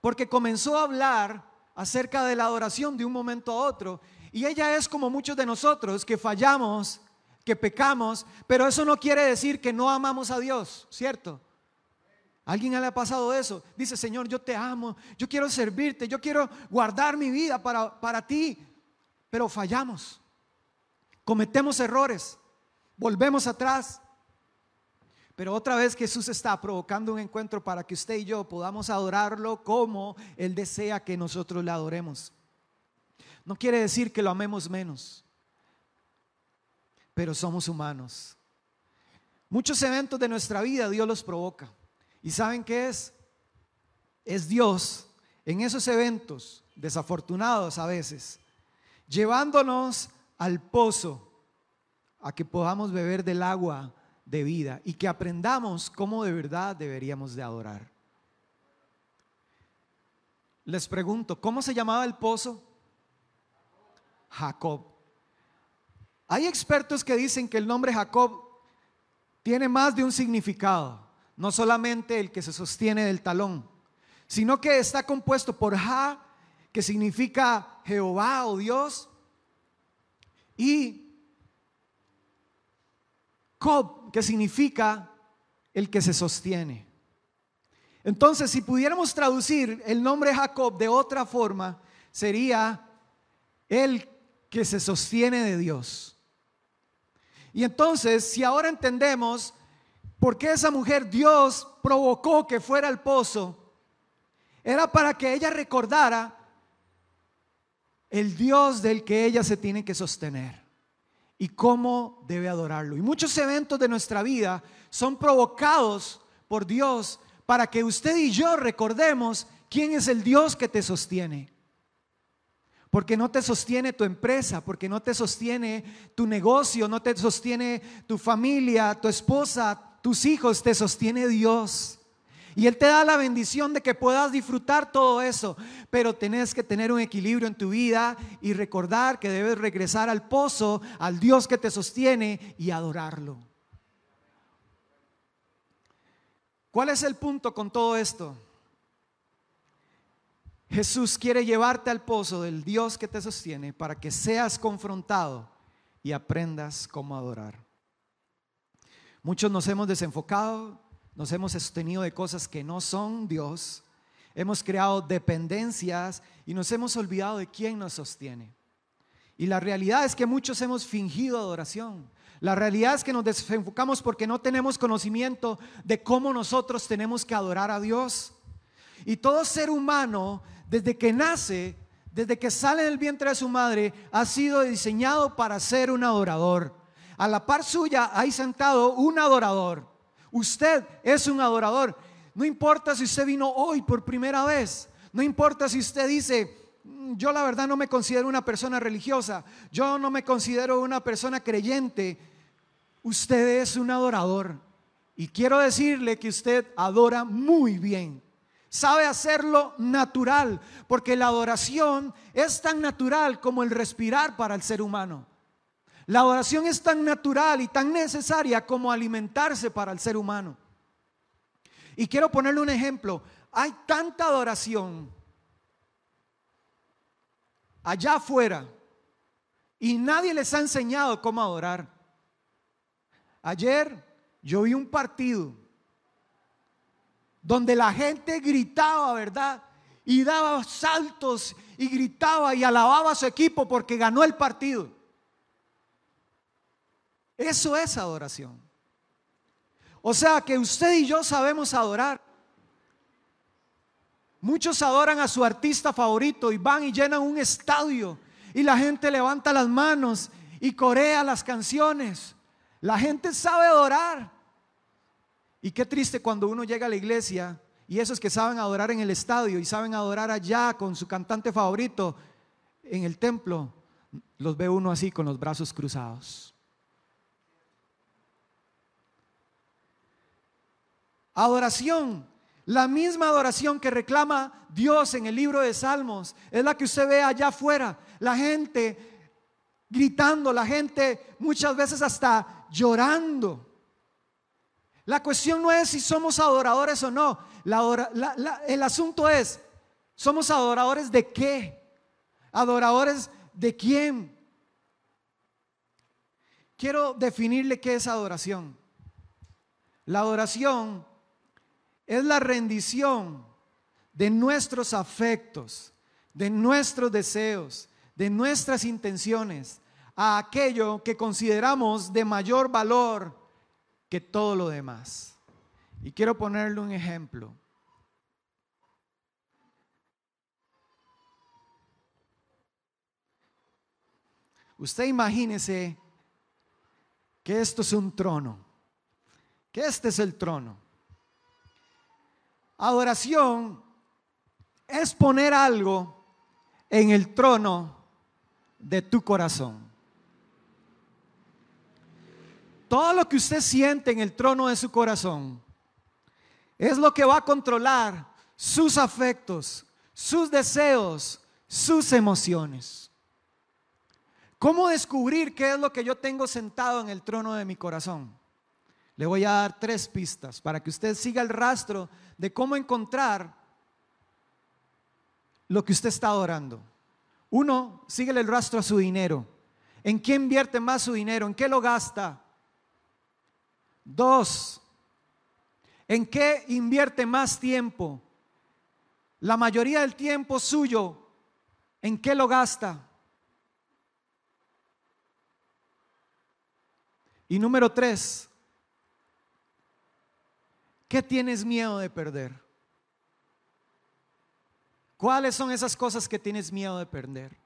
Porque 0.00 0.28
comenzó 0.28 0.78
a 0.78 0.84
hablar 0.84 1.50
acerca 1.74 2.24
de 2.24 2.36
la 2.36 2.44
adoración 2.44 2.96
de 2.96 3.04
un 3.04 3.12
momento 3.12 3.50
a 3.50 3.66
otro. 3.66 4.00
Y 4.30 4.46
ella 4.46 4.76
es 4.76 4.88
como 4.88 5.10
muchos 5.10 5.36
de 5.36 5.46
nosotros 5.46 6.04
que 6.04 6.16
fallamos, 6.16 7.00
que 7.44 7.56
pecamos, 7.56 8.24
pero 8.46 8.68
eso 8.68 8.84
no 8.84 8.96
quiere 8.98 9.22
decir 9.22 9.60
que 9.60 9.72
no 9.72 9.90
amamos 9.90 10.30
a 10.30 10.38
Dios, 10.38 10.86
¿cierto? 10.90 11.40
¿Alguien 12.48 12.72
le 12.72 12.86
ha 12.86 12.94
pasado 12.94 13.34
eso? 13.34 13.62
Dice, 13.76 13.94
Señor, 13.94 14.26
yo 14.26 14.40
te 14.40 14.56
amo, 14.56 14.96
yo 15.18 15.28
quiero 15.28 15.50
servirte, 15.50 16.08
yo 16.08 16.18
quiero 16.18 16.48
guardar 16.70 17.14
mi 17.14 17.30
vida 17.30 17.62
para, 17.62 18.00
para 18.00 18.26
ti, 18.26 18.66
pero 19.28 19.50
fallamos, 19.50 20.18
cometemos 21.24 21.78
errores, 21.78 22.38
volvemos 22.96 23.46
atrás. 23.46 24.00
Pero 25.36 25.52
otra 25.52 25.76
vez 25.76 25.94
Jesús 25.94 26.26
está 26.28 26.58
provocando 26.58 27.12
un 27.12 27.18
encuentro 27.18 27.62
para 27.62 27.84
que 27.84 27.92
usted 27.92 28.14
y 28.14 28.24
yo 28.24 28.48
podamos 28.48 28.88
adorarlo 28.88 29.62
como 29.62 30.16
Él 30.34 30.54
desea 30.54 31.04
que 31.04 31.18
nosotros 31.18 31.62
le 31.62 31.70
adoremos. 31.70 32.32
No 33.44 33.56
quiere 33.56 33.78
decir 33.80 34.10
que 34.10 34.22
lo 34.22 34.30
amemos 34.30 34.70
menos, 34.70 35.22
pero 37.12 37.34
somos 37.34 37.68
humanos. 37.68 38.38
Muchos 39.50 39.82
eventos 39.82 40.18
de 40.18 40.30
nuestra 40.30 40.62
vida 40.62 40.88
Dios 40.88 41.06
los 41.06 41.22
provoca. 41.22 41.70
¿Y 42.22 42.30
saben 42.30 42.64
qué 42.64 42.88
es? 42.88 43.12
Es 44.24 44.48
Dios 44.48 45.08
en 45.44 45.60
esos 45.60 45.86
eventos 45.88 46.64
desafortunados 46.76 47.78
a 47.78 47.86
veces, 47.86 48.38
llevándonos 49.06 50.10
al 50.36 50.60
pozo 50.60 51.32
a 52.20 52.32
que 52.32 52.44
podamos 52.44 52.92
beber 52.92 53.24
del 53.24 53.42
agua 53.42 53.94
de 54.24 54.44
vida 54.44 54.80
y 54.84 54.94
que 54.94 55.08
aprendamos 55.08 55.88
cómo 55.90 56.22
de 56.22 56.32
verdad 56.32 56.76
deberíamos 56.76 57.34
de 57.34 57.42
adorar. 57.42 57.90
Les 60.64 60.86
pregunto, 60.86 61.40
¿cómo 61.40 61.62
se 61.62 61.72
llamaba 61.72 62.04
el 62.04 62.14
pozo? 62.14 62.62
Jacob. 64.28 64.84
Hay 66.26 66.46
expertos 66.46 67.02
que 67.02 67.16
dicen 67.16 67.48
que 67.48 67.56
el 67.56 67.66
nombre 67.66 67.92
Jacob 67.92 68.42
tiene 69.42 69.66
más 69.66 69.96
de 69.96 70.04
un 70.04 70.12
significado, 70.12 71.07
no 71.38 71.52
solamente 71.52 72.18
el 72.18 72.32
que 72.32 72.42
se 72.42 72.52
sostiene 72.52 73.04
del 73.04 73.22
talón, 73.22 73.66
sino 74.26 74.60
que 74.60 74.78
está 74.78 75.04
compuesto 75.04 75.56
por 75.56 75.76
Ja, 75.76 76.20
que 76.72 76.82
significa 76.82 77.80
Jehová 77.84 78.44
o 78.46 78.56
Dios, 78.58 79.08
y 80.56 81.14
Cob, 83.56 84.10
que 84.12 84.22
significa 84.22 85.12
el 85.72 85.88
que 85.88 86.02
se 86.02 86.12
sostiene. 86.12 86.86
Entonces, 88.02 88.50
si 88.50 88.60
pudiéramos 88.60 89.14
traducir 89.14 89.82
el 89.86 90.02
nombre 90.02 90.34
Jacob 90.34 90.76
de 90.76 90.88
otra 90.88 91.24
forma, 91.24 91.80
sería 92.10 92.84
el 93.68 94.08
que 94.50 94.64
se 94.64 94.80
sostiene 94.80 95.44
de 95.44 95.56
Dios. 95.56 96.18
Y 97.52 97.62
entonces, 97.62 98.28
si 98.28 98.42
ahora 98.42 98.68
entendemos 98.68 99.54
por 100.18 100.36
qué 100.36 100.52
esa 100.52 100.70
mujer 100.70 101.08
Dios 101.08 101.66
provocó 101.82 102.46
que 102.46 102.60
fuera 102.60 102.88
al 102.88 103.02
pozo, 103.02 103.56
era 104.64 104.90
para 104.90 105.14
que 105.14 105.32
ella 105.32 105.50
recordara 105.50 106.36
el 108.10 108.36
Dios 108.36 108.82
del 108.82 109.04
que 109.04 109.24
ella 109.24 109.44
se 109.44 109.56
tiene 109.56 109.84
que 109.84 109.94
sostener 109.94 110.62
y 111.38 111.48
cómo 111.48 112.24
debe 112.26 112.48
adorarlo. 112.48 112.96
Y 112.96 113.00
muchos 113.02 113.36
eventos 113.38 113.78
de 113.78 113.88
nuestra 113.88 114.22
vida 114.22 114.62
son 114.90 115.16
provocados 115.16 116.20
por 116.48 116.66
Dios 116.66 117.20
para 117.46 117.66
que 117.66 117.84
usted 117.84 118.16
y 118.16 118.30
yo 118.30 118.56
recordemos 118.56 119.46
quién 119.70 119.92
es 119.92 120.08
el 120.08 120.22
Dios 120.22 120.56
que 120.56 120.68
te 120.68 120.82
sostiene. 120.82 121.52
Porque 122.90 123.18
no 123.18 123.30
te 123.30 123.42
sostiene 123.42 123.92
tu 123.92 124.04
empresa, 124.04 124.64
porque 124.64 124.88
no 124.88 125.02
te 125.02 125.14
sostiene 125.14 126.12
tu 126.14 126.26
negocio, 126.26 126.88
no 126.88 127.02
te 127.02 127.14
sostiene 127.16 127.80
tu 128.06 128.16
familia, 128.16 128.98
tu 128.98 129.08
esposa, 129.08 129.87
tus 130.02 130.24
hijos, 130.24 130.62
te 130.62 130.74
sostiene 130.74 131.28
Dios. 131.28 131.98
Y 132.54 132.66
Él 132.66 132.76
te 132.76 132.86
da 132.86 133.04
la 133.04 133.16
bendición 133.16 133.72
de 133.72 133.82
que 133.82 133.94
puedas 133.94 134.32
disfrutar 134.32 134.90
todo 134.90 135.22
eso, 135.22 135.56
pero 135.90 136.14
tenés 136.14 136.54
que 136.54 136.64
tener 136.64 136.90
un 136.90 136.98
equilibrio 136.98 137.46
en 137.46 137.54
tu 137.54 137.70
vida 137.70 138.16
y 138.40 138.52
recordar 138.52 139.20
que 139.20 139.28
debes 139.28 139.58
regresar 139.58 140.08
al 140.08 140.26
pozo, 140.26 140.82
al 140.98 141.20
Dios 141.20 141.46
que 141.46 141.56
te 141.56 141.70
sostiene 141.70 142.56
y 142.58 142.72
adorarlo. 142.72 143.38
¿Cuál 146.72 146.88
es 146.88 147.04
el 147.04 147.14
punto 147.14 147.54
con 147.54 147.70
todo 147.70 147.96
esto? 147.96 148.36
Jesús 150.68 151.16
quiere 151.16 151.44
llevarte 151.44 151.90
al 151.90 152.02
pozo 152.02 152.42
del 152.42 152.64
Dios 152.64 152.98
que 152.98 153.08
te 153.08 153.22
sostiene 153.22 153.72
para 153.72 153.98
que 153.98 154.10
seas 154.10 154.58
confrontado 154.58 155.48
y 156.02 156.10
aprendas 156.12 156.88
cómo 156.88 157.16
adorar. 157.16 157.67
Muchos 159.28 159.50
nos 159.50 159.68
hemos 159.68 159.86
desenfocado, 159.86 160.80
nos 161.14 161.30
hemos 161.32 161.52
sostenido 161.52 162.00
de 162.00 162.14
cosas 162.14 162.48
que 162.48 162.64
no 162.64 162.80
son 162.80 163.28
Dios, 163.28 163.82
hemos 164.34 164.64
creado 164.64 165.02
dependencias 165.02 166.22
y 166.46 166.54
nos 166.54 166.72
hemos 166.72 166.96
olvidado 166.96 167.36
de 167.36 167.46
quién 167.46 167.78
nos 167.78 167.92
sostiene. 167.92 168.54
Y 169.36 169.44
la 169.44 169.60
realidad 169.60 170.06
es 170.06 170.16
que 170.16 170.24
muchos 170.24 170.62
hemos 170.62 170.86
fingido 170.86 171.36
adoración. 171.36 172.10
La 172.40 172.54
realidad 172.54 172.94
es 172.94 173.04
que 173.04 173.12
nos 173.12 173.22
desenfocamos 173.22 174.00
porque 174.00 174.26
no 174.26 174.40
tenemos 174.40 174.78
conocimiento 174.78 175.58
de 175.84 176.02
cómo 176.02 176.32
nosotros 176.32 176.88
tenemos 176.88 177.26
que 177.26 177.34
adorar 177.34 177.70
a 177.70 177.80
Dios. 177.80 178.32
Y 179.04 179.18
todo 179.18 179.44
ser 179.44 179.68
humano, 179.68 180.42
desde 180.70 180.96
que 180.96 181.12
nace, 181.12 181.76
desde 182.12 182.38
que 182.38 182.50
sale 182.50 182.84
del 182.84 182.96
vientre 182.96 183.28
de 183.28 183.34
su 183.34 183.50
madre, 183.50 183.92
ha 184.10 184.24
sido 184.24 184.62
diseñado 184.62 185.36
para 185.36 185.60
ser 185.60 185.90
un 185.90 186.02
adorador. 186.02 186.77
A 187.18 187.28
la 187.28 187.44
par 187.44 187.62
suya 187.64 188.10
hay 188.14 188.32
sentado 188.32 188.94
un 188.94 189.18
adorador. 189.18 189.86
Usted 190.30 190.84
es 191.02 191.26
un 191.26 191.40
adorador. 191.40 191.98
No 192.34 192.44
importa 192.44 192.94
si 192.94 193.04
usted 193.04 193.26
vino 193.26 193.48
hoy 193.50 193.82
por 193.82 194.04
primera 194.04 194.44
vez. 194.44 194.88
No 195.12 195.22
importa 195.22 195.68
si 195.68 195.78
usted 195.80 196.08
dice, 196.08 196.70
mm, 196.84 197.16
yo 197.16 197.32
la 197.32 197.42
verdad 197.42 197.68
no 197.68 197.76
me 197.76 197.88
considero 197.88 198.28
una 198.28 198.44
persona 198.44 198.80
religiosa. 198.80 199.44
Yo 199.70 199.98
no 199.98 200.10
me 200.10 200.24
considero 200.24 200.80
una 200.80 201.00
persona 201.00 201.40
creyente 201.40 202.18
usted 203.02 203.60
es 203.60 203.76
un 203.76 203.90
adorador. 203.90 204.56
Y 205.16 205.28
quiero 205.28 205.58
decirle 205.58 206.18
que 206.18 206.28
usted 206.28 206.66
adora 206.76 207.24
muy 207.24 207.78
bien. 207.78 208.22
Sabe 208.68 209.06
hacerlo 209.06 209.74
natural, 209.78 210.60
porque 210.86 211.16
la 211.16 211.26
adoración 211.26 212.14
es 212.34 212.60
tan 212.60 212.80
natural 212.80 213.40
como 213.40 213.62
el 213.62 213.70
respirar 213.70 214.36
para 214.36 214.54
el 214.54 214.62
ser 214.62 214.82
humano. 214.82 215.26
La 216.08 216.20
adoración 216.20 216.66
es 216.66 216.82
tan 216.82 217.04
natural 217.04 217.60
y 217.60 217.68
tan 217.68 217.92
necesaria 217.92 218.64
como 218.64 218.90
alimentarse 218.90 219.70
para 219.70 219.92
el 219.92 219.98
ser 219.98 220.16
humano. 220.16 220.56
Y 221.96 222.06
quiero 222.06 222.30
ponerle 222.30 222.62
un 222.62 222.70
ejemplo. 222.70 223.22
Hay 223.52 223.76
tanta 223.86 224.24
adoración 224.24 225.12
allá 227.82 228.14
afuera 228.14 228.66
y 229.78 229.98
nadie 229.98 230.32
les 230.32 230.54
ha 230.54 230.60
enseñado 230.60 231.20
cómo 231.20 231.42
adorar. 231.42 231.86
Ayer 233.42 234.02
yo 234.40 234.62
vi 234.62 234.72
un 234.72 234.86
partido 234.86 235.52
donde 237.42 237.76
la 237.76 237.92
gente 237.92 238.40
gritaba, 238.40 239.12
¿verdad? 239.12 239.62
Y 240.06 240.24
daba 240.24 240.64
saltos 240.64 241.54
y 241.76 241.86
gritaba 241.90 242.54
y 242.54 242.64
alababa 242.64 243.12
a 243.12 243.14
su 243.14 243.26
equipo 243.26 243.68
porque 243.68 243.98
ganó 243.98 244.24
el 244.24 244.34
partido. 244.36 244.96
Eso 247.38 247.76
es 247.76 247.96
adoración. 247.96 248.60
O 250.02 250.12
sea 250.12 250.40
que 250.40 250.58
usted 250.58 250.92
y 250.94 251.06
yo 251.06 251.22
sabemos 251.22 251.72
adorar. 251.72 252.20
Muchos 254.40 254.82
adoran 254.82 255.20
a 255.20 255.28
su 255.28 255.44
artista 255.44 255.92
favorito 255.92 256.52
y 256.52 256.58
van 256.58 256.84
y 256.84 256.92
llenan 256.92 257.22
un 257.22 257.38
estadio 257.38 258.18
y 258.54 258.62
la 258.62 258.76
gente 258.76 259.10
levanta 259.10 259.52
las 259.52 259.68
manos 259.68 260.30
y 260.60 260.72
corea 260.72 261.22
las 261.22 261.44
canciones. 261.44 262.34
La 262.80 262.98
gente 262.98 263.32
sabe 263.32 263.66
adorar. 263.66 264.32
Y 265.60 265.70
qué 265.70 265.84
triste 265.84 266.20
cuando 266.20 266.48
uno 266.48 266.64
llega 266.64 266.86
a 266.86 266.88
la 266.88 266.96
iglesia 266.96 267.60
y 267.86 268.00
esos 268.00 268.20
que 268.20 268.30
saben 268.30 268.58
adorar 268.58 268.90
en 268.90 269.00
el 269.00 269.10
estadio 269.10 269.58
y 269.58 269.64
saben 269.64 269.94
adorar 269.94 270.30
allá 270.30 270.74
con 270.74 270.94
su 270.94 271.06
cantante 271.06 271.52
favorito 271.52 272.16
en 272.82 273.04
el 273.04 273.18
templo, 273.18 273.72
los 274.38 274.56
ve 274.56 274.68
uno 274.68 274.90
así 274.90 275.10
con 275.10 275.26
los 275.26 275.38
brazos 275.38 275.72
cruzados. 275.72 276.54
Adoración, 281.38 282.28
la 282.64 282.88
misma 282.88 283.28
adoración 283.28 283.78
que 283.78 283.92
reclama 283.92 284.66
Dios 284.70 285.14
en 285.14 285.26
el 285.26 285.36
libro 285.36 285.60
de 285.60 285.72
Salmos, 285.72 286.34
es 286.50 286.64
la 286.64 286.76
que 286.76 286.82
usted 286.82 287.08
ve 287.08 287.22
allá 287.22 287.46
afuera. 287.46 287.96
La 288.18 288.36
gente 288.36 289.30
gritando, 289.88 290.52
la 290.52 290.66
gente 290.66 291.36
muchas 291.38 291.76
veces 291.76 292.02
hasta 292.02 292.66
llorando. 292.72 293.64
La 295.04 295.22
cuestión 295.22 295.62
no 295.62 295.70
es 295.70 295.90
si 295.90 296.00
somos 296.00 296.40
adoradores 296.40 297.00
o 297.04 297.10
no. 297.12 297.38
el 298.66 298.82
asunto 298.82 299.28
es, 299.28 299.60
¿somos 300.16 300.50
adoradores 300.50 301.08
de 301.08 301.32
qué? 301.32 301.80
¿Adoradores 302.50 303.30
de 303.52 303.76
quién? 303.76 304.36
Quiero 306.76 307.14
definirle 307.14 307.78
qué 307.78 307.94
es 307.94 308.08
adoración. 308.08 308.76
La 310.04 310.18
adoración 310.18 311.06
es 312.08 312.24
la 312.24 312.40
rendición 312.40 313.46
de 314.14 314.30
nuestros 314.30 314.94
afectos, 314.94 315.92
de 316.32 316.48
nuestros 316.48 317.12
deseos, 317.12 317.90
de 318.16 318.30
nuestras 318.30 318.84
intenciones 318.84 319.82
a 320.16 320.38
aquello 320.38 321.04
que 321.04 321.18
consideramos 321.18 322.10
de 322.10 322.24
mayor 322.24 322.70
valor 322.70 323.38
que 324.08 324.22
todo 324.22 324.56
lo 324.56 324.70
demás. 324.70 325.36
Y 326.02 326.10
quiero 326.10 326.36
ponerle 326.36 326.80
un 326.80 326.92
ejemplo. 326.92 327.54
Usted 334.78 335.04
imagínese 335.04 335.98
que 337.42 337.60
esto 337.60 337.82
es 337.82 337.92
un 337.92 338.16
trono, 338.16 338.64
que 339.70 339.82
este 339.82 340.08
es 340.08 340.18
el 340.20 340.36
trono. 340.36 340.87
Adoración 342.78 343.82
es 344.86 345.14
poner 345.14 345.52
algo 345.52 346.24
en 346.88 347.10
el 347.10 347.34
trono 347.34 347.96
de 348.78 349.02
tu 349.02 349.20
corazón. 349.22 349.88
todo 352.88 353.12
lo 353.12 353.28
que 353.28 353.36
usted 353.36 353.60
siente 353.60 354.10
en 354.10 354.20
el 354.20 354.32
trono 354.32 354.68
de 354.68 354.76
su 354.76 354.90
corazón 354.90 355.62
es 356.78 356.96
lo 356.96 357.12
que 357.12 357.24
va 357.24 357.36
a 357.36 357.44
controlar 357.44 358.26
sus 358.56 358.96
afectos, 358.96 359.84
sus 360.14 360.50
deseos, 360.50 361.40
sus 361.66 362.12
emociones. 362.12 363.10
¿Cómo 364.58 364.88
descubrir 364.88 365.54
qué 365.54 365.74
es 365.74 365.78
lo 365.78 365.92
que 365.92 366.02
yo 366.02 366.16
tengo 366.16 366.46
sentado 366.46 367.00
en 367.00 367.10
el 367.10 367.22
trono 367.22 367.54
de 367.54 367.64
mi 367.64 367.76
corazón? 367.76 368.32
Le 369.18 369.26
voy 369.26 369.44
a 369.44 369.50
dar 369.50 369.80
tres 369.80 370.06
pistas 370.06 370.60
para 370.60 370.80
que 370.80 370.90
usted 370.90 371.16
siga 371.16 371.42
el 371.42 371.48
rastro 371.48 372.08
de 372.36 372.52
cómo 372.52 372.76
encontrar 372.76 373.52
lo 375.66 375.84
que 375.84 375.92
usted 375.92 376.10
está 376.10 376.28
adorando. 376.28 376.80
Uno, 377.50 378.04
síguele 378.06 378.40
el 378.40 378.46
rastro 378.46 378.78
a 378.78 378.82
su 378.84 378.96
dinero. 378.96 379.44
¿En 380.04 380.20
qué 380.20 380.36
invierte 380.36 380.78
más 380.78 381.02
su 381.02 381.14
dinero? 381.14 381.48
¿En 381.48 381.54
qué 381.54 381.68
lo 381.68 381.80
gasta? 381.80 382.40
Dos, 384.04 384.80
¿en 386.06 386.24
qué 386.24 386.64
invierte 386.68 387.26
más 387.26 387.58
tiempo? 387.58 388.22
La 389.40 389.56
mayoría 389.56 390.02
del 390.02 390.14
tiempo 390.14 390.60
suyo, 390.60 391.28
¿en 392.00 392.18
qué 392.18 392.36
lo 392.36 392.46
gasta? 392.46 393.04
Y 397.48 397.58
número 397.58 397.90
tres, 397.90 398.47
¿qué 401.08 401.22
tienes 401.22 401.64
miedo 401.64 401.98
de 401.98 402.10
perder? 402.10 402.52
¿Cuáles 405.16 405.56
son 405.56 405.72
esas 405.72 405.96
cosas 405.96 406.28
que 406.28 406.38
tienes 406.38 406.70
miedo 406.70 406.98
de 406.98 407.06
perder? 407.06 407.58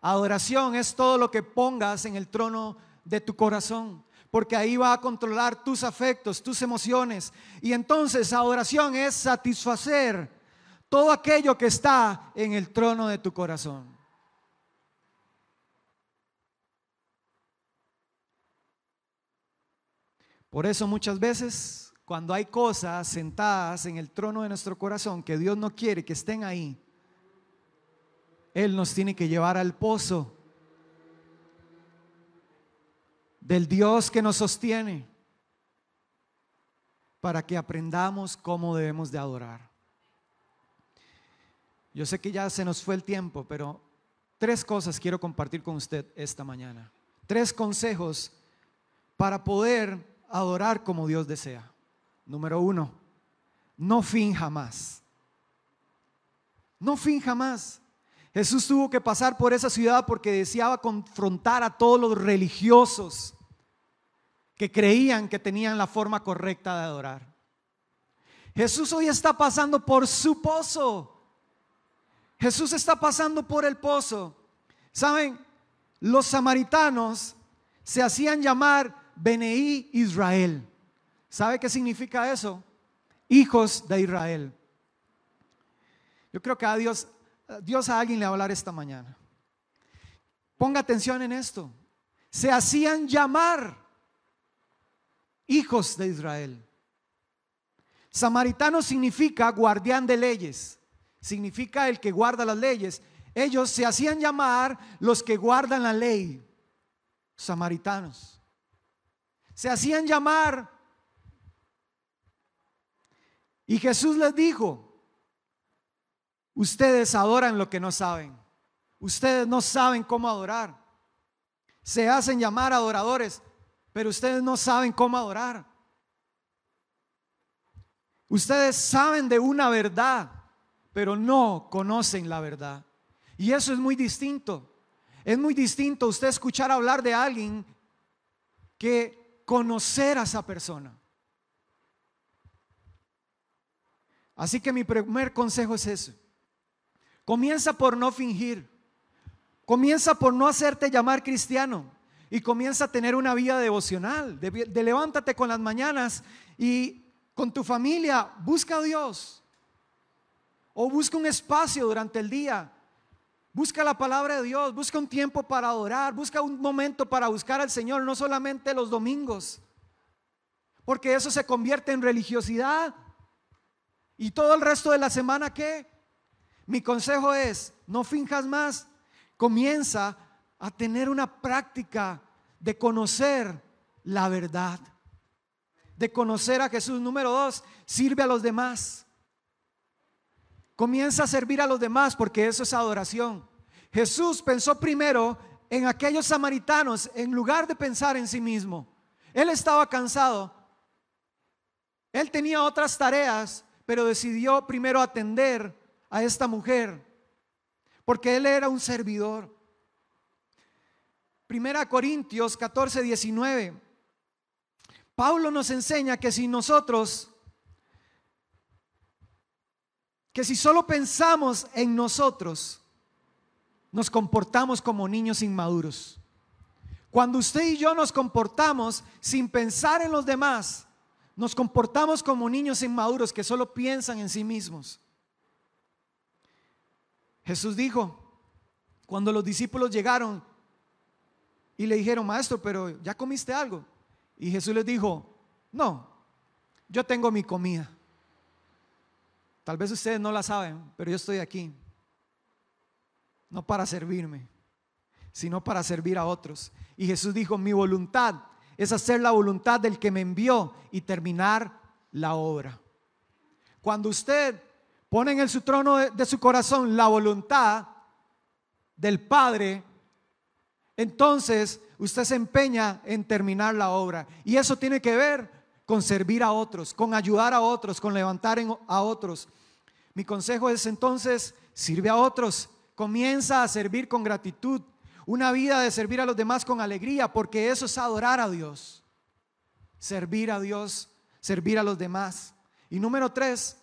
Adoración 0.00 0.74
es 0.74 0.94
todo 0.94 1.16
lo 1.18 1.30
que 1.30 1.42
pongas 1.42 2.04
en 2.06 2.16
el 2.16 2.28
trono 2.28 2.76
de 3.04 3.20
tu 3.20 3.36
corazón, 3.36 4.04
porque 4.30 4.56
ahí 4.56 4.76
va 4.76 4.92
a 4.92 5.00
controlar 5.00 5.62
tus 5.62 5.84
afectos, 5.84 6.42
tus 6.42 6.60
emociones. 6.62 7.32
Y 7.60 7.72
entonces 7.72 8.32
adoración 8.32 8.96
es 8.96 9.14
satisfacer 9.14 10.28
todo 10.88 11.12
aquello 11.12 11.56
que 11.56 11.66
está 11.66 12.32
en 12.34 12.52
el 12.52 12.70
trono 12.70 13.06
de 13.08 13.18
tu 13.18 13.32
corazón. 13.32 13.96
Por 20.50 20.66
eso 20.66 20.86
muchas 20.86 21.18
veces 21.18 21.87
cuando 22.08 22.32
hay 22.32 22.46
cosas 22.46 23.06
sentadas 23.06 23.84
en 23.84 23.98
el 23.98 24.10
trono 24.10 24.40
de 24.40 24.48
nuestro 24.48 24.78
corazón 24.78 25.22
que 25.22 25.36
Dios 25.36 25.58
no 25.58 25.76
quiere 25.76 26.06
que 26.06 26.14
estén 26.14 26.42
ahí, 26.42 26.82
él 28.54 28.74
nos 28.74 28.94
tiene 28.94 29.14
que 29.14 29.28
llevar 29.28 29.58
al 29.58 29.74
pozo 29.74 30.34
del 33.42 33.68
Dios 33.68 34.10
que 34.10 34.22
nos 34.22 34.36
sostiene 34.36 35.06
para 37.20 37.44
que 37.44 37.58
aprendamos 37.58 38.38
cómo 38.38 38.74
debemos 38.74 39.10
de 39.10 39.18
adorar. 39.18 39.68
Yo 41.92 42.06
sé 42.06 42.18
que 42.18 42.32
ya 42.32 42.48
se 42.48 42.64
nos 42.64 42.82
fue 42.82 42.94
el 42.94 43.04
tiempo, 43.04 43.44
pero 43.46 43.82
tres 44.38 44.64
cosas 44.64 44.98
quiero 44.98 45.20
compartir 45.20 45.62
con 45.62 45.76
usted 45.76 46.06
esta 46.16 46.42
mañana. 46.42 46.90
Tres 47.26 47.52
consejos 47.52 48.32
para 49.18 49.44
poder 49.44 49.98
adorar 50.30 50.82
como 50.82 51.06
Dios 51.06 51.28
desea. 51.28 51.70
Número 52.28 52.60
uno, 52.60 52.92
no 53.78 54.02
finja 54.02 54.50
más. 54.50 55.02
No 56.78 56.94
finja 56.94 57.34
más. 57.34 57.80
Jesús 58.34 58.66
tuvo 58.66 58.90
que 58.90 59.00
pasar 59.00 59.38
por 59.38 59.54
esa 59.54 59.70
ciudad 59.70 60.04
porque 60.06 60.30
deseaba 60.30 60.78
confrontar 60.78 61.62
a 61.62 61.76
todos 61.76 61.98
los 61.98 62.16
religiosos 62.16 63.34
que 64.56 64.70
creían 64.70 65.28
que 65.28 65.38
tenían 65.38 65.78
la 65.78 65.86
forma 65.86 66.22
correcta 66.22 66.78
de 66.78 66.84
adorar. 66.84 67.34
Jesús 68.54 68.92
hoy 68.92 69.08
está 69.08 69.32
pasando 69.32 69.84
por 69.84 70.06
su 70.06 70.42
pozo. 70.42 71.18
Jesús 72.38 72.74
está 72.74 73.00
pasando 73.00 73.48
por 73.48 73.64
el 73.64 73.78
pozo. 73.78 74.36
Saben, 74.92 75.38
los 76.00 76.26
samaritanos 76.26 77.34
se 77.82 78.02
hacían 78.02 78.42
llamar 78.42 78.94
Beneí 79.16 79.88
Israel. 79.94 80.68
¿Sabe 81.28 81.58
qué 81.58 81.68
significa 81.68 82.32
eso? 82.32 82.62
Hijos 83.28 83.86
de 83.86 84.00
Israel. 84.00 84.52
Yo 86.32 86.42
creo 86.42 86.56
que 86.56 86.66
a 86.66 86.76
Dios 86.76 87.08
Dios 87.62 87.88
a 87.88 87.98
alguien 87.98 88.18
le 88.18 88.26
va 88.26 88.30
a 88.30 88.32
hablar 88.32 88.50
esta 88.50 88.72
mañana. 88.72 89.16
Ponga 90.56 90.80
atención 90.80 91.22
en 91.22 91.32
esto. 91.32 91.72
Se 92.30 92.50
hacían 92.50 93.08
llamar 93.08 93.76
hijos 95.46 95.96
de 95.96 96.08
Israel. 96.08 96.64
Samaritano 98.10 98.82
significa 98.82 99.50
guardián 99.50 100.06
de 100.06 100.16
leyes, 100.16 100.78
significa 101.20 101.88
el 101.88 102.00
que 102.00 102.10
guarda 102.10 102.44
las 102.44 102.56
leyes. 102.56 103.00
Ellos 103.34 103.70
se 103.70 103.86
hacían 103.86 104.20
llamar 104.20 104.78
los 105.00 105.22
que 105.22 105.36
guardan 105.36 105.82
la 105.82 105.92
ley, 105.92 106.44
samaritanos. 107.36 108.42
Se 109.54 109.70
hacían 109.70 110.06
llamar. 110.06 110.77
Y 113.68 113.78
Jesús 113.78 114.16
les 114.16 114.34
dijo, 114.34 114.88
Ustedes 116.58 117.14
adoran 117.14 117.56
lo 117.56 117.70
que 117.70 117.78
no 117.78 117.92
saben. 117.92 118.36
Ustedes 118.98 119.46
no 119.46 119.60
saben 119.60 120.02
cómo 120.02 120.28
adorar. 120.28 120.76
Se 121.84 122.08
hacen 122.08 122.40
llamar 122.40 122.72
adoradores, 122.72 123.40
pero 123.92 124.10
ustedes 124.10 124.42
no 124.42 124.56
saben 124.56 124.90
cómo 124.90 125.16
adorar. 125.16 125.64
Ustedes 128.26 128.74
saben 128.74 129.28
de 129.28 129.38
una 129.38 129.68
verdad, 129.70 130.32
pero 130.92 131.14
no 131.14 131.68
conocen 131.70 132.28
la 132.28 132.40
verdad. 132.40 132.84
Y 133.36 133.52
eso 133.52 133.72
es 133.72 133.78
muy 133.78 133.94
distinto. 133.94 134.82
Es 135.24 135.38
muy 135.38 135.54
distinto 135.54 136.08
usted 136.08 136.26
escuchar 136.26 136.72
hablar 136.72 137.04
de 137.04 137.14
alguien 137.14 137.64
que 138.76 139.44
conocer 139.46 140.18
a 140.18 140.22
esa 140.22 140.44
persona. 140.44 140.98
Así 144.38 144.60
que 144.60 144.72
mi 144.72 144.84
primer 144.84 145.32
consejo 145.32 145.74
es 145.74 145.84
ese. 145.88 146.16
Comienza 147.24 147.72
por 147.72 147.96
no 147.96 148.12
fingir. 148.12 148.70
Comienza 149.66 150.14
por 150.14 150.32
no 150.32 150.46
hacerte 150.46 150.90
llamar 150.92 151.24
cristiano. 151.24 151.90
Y 152.30 152.40
comienza 152.40 152.84
a 152.84 152.92
tener 152.92 153.16
una 153.16 153.34
vida 153.34 153.58
devocional. 153.58 154.38
De, 154.38 154.50
levántate 154.82 155.34
con 155.34 155.48
las 155.48 155.58
mañanas 155.58 156.22
y 156.56 157.04
con 157.34 157.52
tu 157.52 157.64
familia 157.64 158.30
busca 158.44 158.76
a 158.76 158.82
Dios. 158.82 159.42
O 160.72 160.88
busca 160.88 161.16
un 161.16 161.26
espacio 161.26 161.84
durante 161.86 162.20
el 162.20 162.30
día. 162.30 162.70
Busca 163.52 163.82
la 163.82 163.98
palabra 163.98 164.36
de 164.36 164.44
Dios. 164.44 164.72
Busca 164.72 165.00
un 165.00 165.08
tiempo 165.08 165.42
para 165.42 165.68
adorar. 165.68 166.14
Busca 166.14 166.40
un 166.42 166.60
momento 166.60 167.06
para 167.06 167.26
buscar 167.26 167.60
al 167.60 167.70
Señor. 167.70 168.04
No 168.04 168.14
solamente 168.14 168.72
los 168.72 168.88
domingos. 168.88 169.60
Porque 170.84 171.12
eso 171.12 171.28
se 171.28 171.44
convierte 171.44 171.90
en 171.90 172.02
religiosidad. 172.02 172.94
Y 174.18 174.32
todo 174.32 174.54
el 174.54 174.60
resto 174.60 174.90
de 174.90 174.98
la 174.98 175.08
semana, 175.08 175.54
¿qué? 175.54 175.88
Mi 176.66 176.82
consejo 176.82 177.32
es, 177.32 177.72
no 177.86 178.04
finjas 178.04 178.44
más, 178.44 178.88
comienza 179.36 180.18
a 180.58 180.70
tener 180.70 181.08
una 181.08 181.40
práctica 181.40 182.20
de 182.58 182.76
conocer 182.76 183.62
la 184.02 184.28
verdad, 184.28 184.80
de 185.96 186.12
conocer 186.12 186.60
a 186.60 186.68
Jesús. 186.68 187.00
Número 187.00 187.30
dos, 187.30 187.62
sirve 187.86 188.24
a 188.24 188.26
los 188.26 188.42
demás. 188.42 189.06
Comienza 190.74 191.24
a 191.24 191.28
servir 191.28 191.60
a 191.60 191.66
los 191.66 191.78
demás 191.78 192.16
porque 192.16 192.48
eso 192.48 192.64
es 192.64 192.72
adoración. 192.72 193.48
Jesús 193.92 194.42
pensó 194.42 194.78
primero 194.78 195.38
en 195.70 195.86
aquellos 195.86 196.26
samaritanos 196.26 197.10
en 197.14 197.30
lugar 197.30 197.66
de 197.66 197.76
pensar 197.76 198.16
en 198.16 198.26
sí 198.26 198.40
mismo. 198.40 198.86
Él 199.32 199.48
estaba 199.48 199.88
cansado. 199.88 200.52
Él 202.12 202.30
tenía 202.30 202.62
otras 202.62 202.98
tareas, 202.98 203.64
pero 203.88 204.04
decidió 204.04 204.66
primero 204.66 205.00
atender 205.00 205.74
a 206.10 206.22
esta 206.22 206.46
mujer, 206.46 207.02
porque 208.04 208.36
él 208.36 208.44
era 208.44 208.68
un 208.68 208.80
servidor. 208.80 209.50
Primera 211.46 211.88
Corintios 211.88 212.54
14, 212.54 213.00
19. 213.00 213.80
Pablo 215.14 215.50
nos 215.50 215.70
enseña 215.70 216.18
que 216.18 216.30
si 216.30 216.46
nosotros, 216.46 217.30
que 220.34 220.44
si 220.44 220.54
solo 220.54 220.86
pensamos 220.86 221.66
en 221.72 221.96
nosotros, 221.96 222.82
nos 223.90 224.10
comportamos 224.10 224.82
como 224.82 225.08
niños 225.08 225.40
inmaduros. 225.40 226.20
Cuando 227.10 227.38
usted 227.38 227.62
y 227.62 227.78
yo 227.78 227.94
nos 227.94 228.12
comportamos 228.12 229.02
sin 229.20 229.48
pensar 229.48 230.02
en 230.02 230.12
los 230.12 230.26
demás, 230.26 230.87
nos 231.38 231.54
comportamos 231.54 232.20
como 232.20 232.50
niños 232.50 232.82
inmaduros 232.82 233.32
que 233.32 233.44
solo 233.44 233.72
piensan 233.72 234.18
en 234.18 234.28
sí 234.28 234.42
mismos. 234.42 234.98
Jesús 237.44 237.76
dijo, 237.76 238.18
cuando 239.06 239.32
los 239.32 239.44
discípulos 239.44 239.90
llegaron 239.90 240.42
y 241.76 241.86
le 241.86 241.94
dijeron, 241.94 242.26
maestro, 242.26 242.60
pero 242.60 243.00
ya 243.04 243.16
comiste 243.16 243.54
algo. 243.54 243.84
Y 244.36 244.50
Jesús 244.50 244.74
les 244.74 244.84
dijo, 244.84 245.32
no, 245.70 246.10
yo 246.88 247.04
tengo 247.04 247.30
mi 247.30 247.44
comida. 247.44 247.88
Tal 249.62 249.76
vez 249.76 249.92
ustedes 249.92 250.18
no 250.18 250.32
la 250.32 250.42
saben, 250.42 250.92
pero 250.96 251.08
yo 251.08 251.16
estoy 251.16 251.38
aquí. 251.38 251.72
No 253.48 253.64
para 253.64 253.86
servirme, 253.86 254.48
sino 255.30 255.62
para 255.62 255.84
servir 255.84 256.18
a 256.18 256.26
otros. 256.26 256.72
Y 256.96 257.06
Jesús 257.06 257.32
dijo, 257.32 257.56
mi 257.56 257.72
voluntad 257.72 258.47
es 258.78 258.92
hacer 258.92 259.20
la 259.20 259.32
voluntad 259.32 259.78
del 259.80 259.98
que 259.98 260.10
me 260.10 260.22
envió 260.22 260.72
y 260.90 261.02
terminar 261.02 261.78
la 262.12 262.34
obra. 262.36 262.80
Cuando 263.82 264.08
usted 264.08 264.62
pone 265.10 265.32
en 265.32 265.48
su 265.48 265.60
trono 265.60 265.96
de, 265.96 266.10
de 266.10 266.24
su 266.24 266.38
corazón 266.38 266.96
la 266.96 267.08
voluntad 267.08 267.88
del 268.96 269.20
Padre, 269.20 269.82
entonces 270.96 271.80
usted 271.98 272.24
se 272.24 272.36
empeña 272.36 273.02
en 273.04 273.24
terminar 273.24 273.74
la 273.74 273.90
obra. 273.90 274.26
Y 274.44 274.56
eso 274.56 274.76
tiene 274.76 275.02
que 275.02 275.16
ver 275.16 275.50
con 275.84 276.02
servir 276.02 276.42
a 276.42 276.52
otros, 276.52 276.94
con 276.94 277.14
ayudar 277.14 277.54
a 277.54 277.60
otros, 277.60 278.00
con 278.00 278.14
levantar 278.14 278.58
a 278.86 279.00
otros. 279.00 279.48
Mi 280.14 280.24
consejo 280.24 280.68
es 280.68 280.84
entonces, 280.86 281.54
sirve 281.72 282.08
a 282.08 282.16
otros, 282.16 282.68
comienza 282.94 283.62
a 283.62 283.68
servir 283.68 284.08
con 284.08 284.22
gratitud, 284.22 284.82
una 285.28 285.52
vida 285.52 285.82
de 285.82 285.90
servir 285.90 286.22
a 286.22 286.24
los 286.24 286.34
demás 286.34 286.64
con 286.64 286.80
alegría, 286.80 287.30
porque 287.30 287.68
eso 287.68 287.84
es 287.84 287.98
adorar 287.98 288.40
a 288.40 288.48
Dios. 288.48 289.04
Servir 289.98 290.50
a 290.50 290.58
Dios, 290.58 291.10
servir 291.38 291.78
a 291.78 291.82
los 291.82 291.98
demás. 291.98 292.54
Y 292.88 292.98
número 292.98 293.30
tres, 293.30 293.76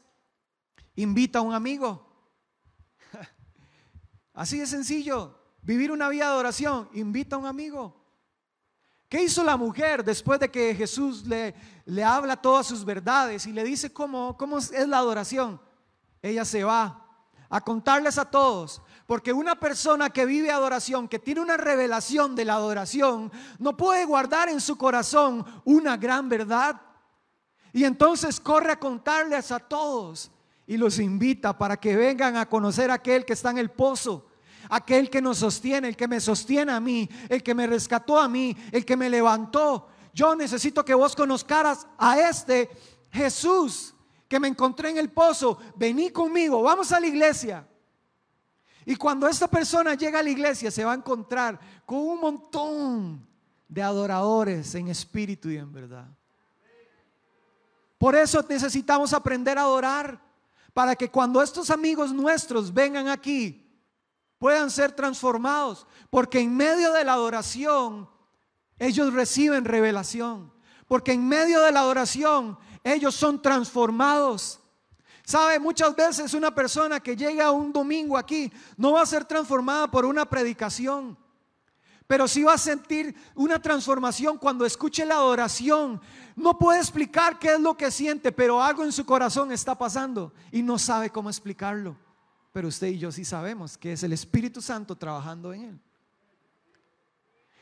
invita 0.95 1.37
a 1.37 1.41
un 1.43 1.53
amigo. 1.53 2.03
Así 4.33 4.57
de 4.57 4.65
sencillo, 4.65 5.37
vivir 5.61 5.91
una 5.91 6.09
vida 6.09 6.25
de 6.25 6.31
adoración, 6.31 6.89
invita 6.93 7.35
a 7.35 7.39
un 7.39 7.45
amigo. 7.45 7.95
¿Qué 9.07 9.21
hizo 9.21 9.43
la 9.43 9.55
mujer 9.55 10.03
después 10.03 10.39
de 10.39 10.49
que 10.49 10.73
Jesús 10.73 11.27
le, 11.27 11.53
le 11.85 12.03
habla 12.03 12.35
todas 12.35 12.65
sus 12.65 12.83
verdades 12.83 13.45
y 13.45 13.51
le 13.51 13.63
dice 13.63 13.93
cómo, 13.93 14.35
cómo 14.35 14.57
es 14.57 14.71
la 14.71 14.97
adoración? 14.97 15.61
Ella 16.23 16.43
se 16.43 16.63
va 16.63 17.04
a 17.49 17.61
contarles 17.61 18.17
a 18.17 18.25
todos, 18.25 18.81
porque 19.05 19.31
una 19.31 19.55
persona 19.59 20.09
que 20.09 20.25
vive 20.25 20.51
adoración, 20.51 21.07
que 21.07 21.19
tiene 21.19 21.41
una 21.41 21.57
revelación 21.57 22.35
de 22.35 22.45
la 22.45 22.55
adoración, 22.55 23.31
no 23.59 23.77
puede 23.77 24.05
guardar 24.05 24.49
en 24.49 24.59
su 24.59 24.77
corazón 24.77 25.45
una 25.63 25.97
gran 25.97 26.27
verdad. 26.27 26.81
Y 27.71 27.83
entonces 27.83 28.39
corre 28.39 28.71
a 28.71 28.79
contarles 28.79 29.51
a 29.51 29.59
todos 29.59 30.31
y 30.67 30.77
los 30.77 30.99
invita 30.99 31.57
para 31.57 31.77
que 31.77 31.95
vengan 31.95 32.37
a 32.37 32.47
conocer 32.47 32.89
a 32.89 32.95
aquel 32.95 33.25
que 33.25 33.33
está 33.33 33.51
en 33.51 33.57
el 33.57 33.69
pozo, 33.69 34.27
aquel 34.69 35.09
que 35.09 35.21
nos 35.21 35.39
sostiene, 35.39 35.89
el 35.89 35.97
que 35.97 36.07
me 36.07 36.19
sostiene 36.19 36.71
a 36.71 36.79
mí, 36.79 37.07
el 37.29 37.43
que 37.43 37.53
me 37.53 37.67
rescató 37.67 38.19
a 38.19 38.27
mí, 38.27 38.55
el 38.71 38.85
que 38.85 38.97
me 38.97 39.09
levantó. 39.09 39.89
Yo 40.13 40.35
necesito 40.35 40.83
que 40.85 40.93
vos 40.93 41.15
conozcaras 41.15 41.87
a 41.97 42.19
este 42.19 42.69
Jesús 43.11 43.94
que 44.35 44.39
me 44.41 44.49
encontré 44.49 44.89
en 44.89 44.97
el 44.97 45.13
pozo. 45.13 45.57
Vení 45.77 46.09
conmigo, 46.09 46.61
vamos 46.61 46.91
a 46.91 46.99
la 46.99 47.07
iglesia. 47.07 47.65
Y 48.85 48.97
cuando 48.97 49.29
esta 49.29 49.47
persona 49.47 49.93
llega 49.93 50.19
a 50.19 50.23
la 50.23 50.29
iglesia 50.29 50.69
se 50.69 50.83
va 50.83 50.91
a 50.91 50.95
encontrar 50.95 51.57
con 51.85 51.99
un 51.99 52.19
montón 52.19 53.25
de 53.65 53.81
adoradores 53.81 54.75
en 54.75 54.89
espíritu 54.89 55.49
y 55.49 55.55
en 55.55 55.71
verdad. 55.71 56.09
Por 57.97 58.13
eso 58.13 58.45
necesitamos 58.49 59.13
aprender 59.13 59.57
a 59.57 59.61
adorar 59.61 60.21
para 60.73 60.97
que 60.97 61.09
cuando 61.09 61.41
estos 61.41 61.69
amigos 61.69 62.11
nuestros 62.11 62.73
vengan 62.73 63.07
aquí 63.07 63.65
puedan 64.37 64.69
ser 64.69 64.91
transformados, 64.91 65.87
porque 66.09 66.41
en 66.41 66.53
medio 66.53 66.91
de 66.91 67.05
la 67.05 67.13
adoración 67.13 68.09
ellos 68.79 69.13
reciben 69.13 69.63
revelación, 69.63 70.51
porque 70.89 71.13
en 71.13 71.25
medio 71.25 71.61
de 71.61 71.71
la 71.71 71.79
adoración 71.79 72.59
ellos 72.85 73.15
son 73.15 73.41
transformados. 73.41 74.59
¿Sabe? 75.25 75.59
Muchas 75.59 75.95
veces 75.95 76.35
una 76.35 76.53
persona 76.53 76.99
que 76.99 77.15
llega 77.15 77.49
un 77.49 77.73
domingo 77.73 78.15
aquí 78.15 78.53
no 78.77 78.91
va 78.91 79.01
a 79.01 79.05
ser 79.07 79.25
transformada 79.25 79.89
por 79.89 80.05
una 80.05 80.29
predicación, 80.29 81.17
pero 82.05 82.27
sí 82.27 82.43
va 82.43 82.53
a 82.53 82.59
sentir 82.59 83.15
una 83.33 83.59
transformación 83.59 84.37
cuando 84.37 84.67
escuche 84.67 85.03
la 85.03 85.15
adoración, 85.15 85.99
no 86.35 86.59
puede 86.59 86.77
explicar 86.77 87.39
qué 87.39 87.55
es 87.55 87.59
lo 87.59 87.75
que 87.75 87.89
siente, 87.89 88.31
pero 88.31 88.61
algo 88.61 88.83
en 88.83 88.91
su 88.91 89.03
corazón 89.03 89.51
está 89.51 89.75
pasando 89.75 90.31
y 90.51 90.61
no 90.61 90.77
sabe 90.77 91.09
cómo 91.09 91.29
explicarlo. 91.29 91.97
Pero 92.53 92.67
usted 92.67 92.87
y 92.87 92.99
yo 92.99 93.11
sí 93.11 93.25
sabemos 93.25 93.79
que 93.79 93.93
es 93.93 94.03
el 94.03 94.13
Espíritu 94.13 94.61
Santo 94.61 94.95
trabajando 94.95 95.51
en 95.53 95.63
él. 95.63 95.79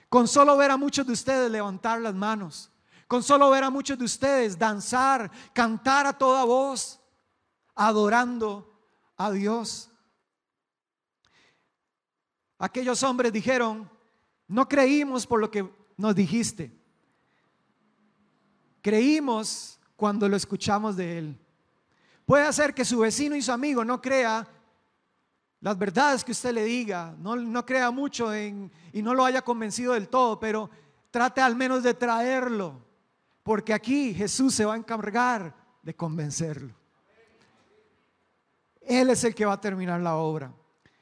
Con 0.10 0.28
solo 0.28 0.58
ver 0.58 0.72
a 0.72 0.78
muchos 0.78 1.08
de 1.08 1.14
ustedes 1.14 1.50
levantar 1.50 2.02
las 2.02 2.14
manos, 2.14 2.73
con 3.14 3.22
solo 3.22 3.52
ver 3.52 3.64
a 3.64 3.70
muchos 3.70 3.96
de 3.96 4.06
ustedes 4.06 4.58
danzar, 4.58 5.30
cantar 5.54 6.08
a 6.08 6.14
toda 6.14 6.46
voz, 6.46 7.00
adorando 7.76 8.68
a 9.16 9.30
Dios. 9.30 9.92
Aquellos 12.58 13.04
hombres 13.04 13.32
dijeron, 13.32 13.88
no 14.48 14.68
creímos 14.68 15.28
por 15.28 15.40
lo 15.40 15.52
que 15.52 15.72
nos 15.96 16.16
dijiste. 16.16 16.76
Creímos 18.82 19.80
cuando 19.96 20.28
lo 20.28 20.36
escuchamos 20.36 20.96
de 20.96 21.20
Él. 21.20 21.40
Puede 22.26 22.48
hacer 22.48 22.74
que 22.74 22.84
su 22.84 22.98
vecino 22.98 23.36
y 23.36 23.44
su 23.44 23.52
amigo 23.52 23.86
no 23.86 24.02
crea 24.02 24.48
las 25.60 25.78
verdades 25.78 26.24
que 26.24 26.32
usted 26.32 26.52
le 26.52 26.64
diga, 26.64 27.14
no, 27.20 27.36
no 27.36 27.64
crea 27.64 27.92
mucho 27.92 28.36
y 28.36 29.04
no 29.04 29.14
lo 29.14 29.24
haya 29.24 29.44
convencido 29.44 29.94
del 29.94 30.10
todo, 30.10 30.40
pero 30.40 30.68
trate 31.12 31.42
al 31.42 31.56
menos 31.56 31.84
de 31.84 31.94
traerlo, 31.94 32.92
porque 33.44 33.74
aquí 33.74 34.14
Jesús 34.14 34.56
se 34.56 34.66
va 34.66 34.74
a 34.74 34.78
encargar 34.78 35.56
de 35.82 35.96
convencerlo. 35.96 36.74
Él 38.82 39.10
es 39.10 39.24
el 39.24 39.36
que 39.36 39.46
va 39.46 39.54
a 39.54 39.62
terminar 39.62 40.02
la 40.02 40.16
obra. 40.16 40.54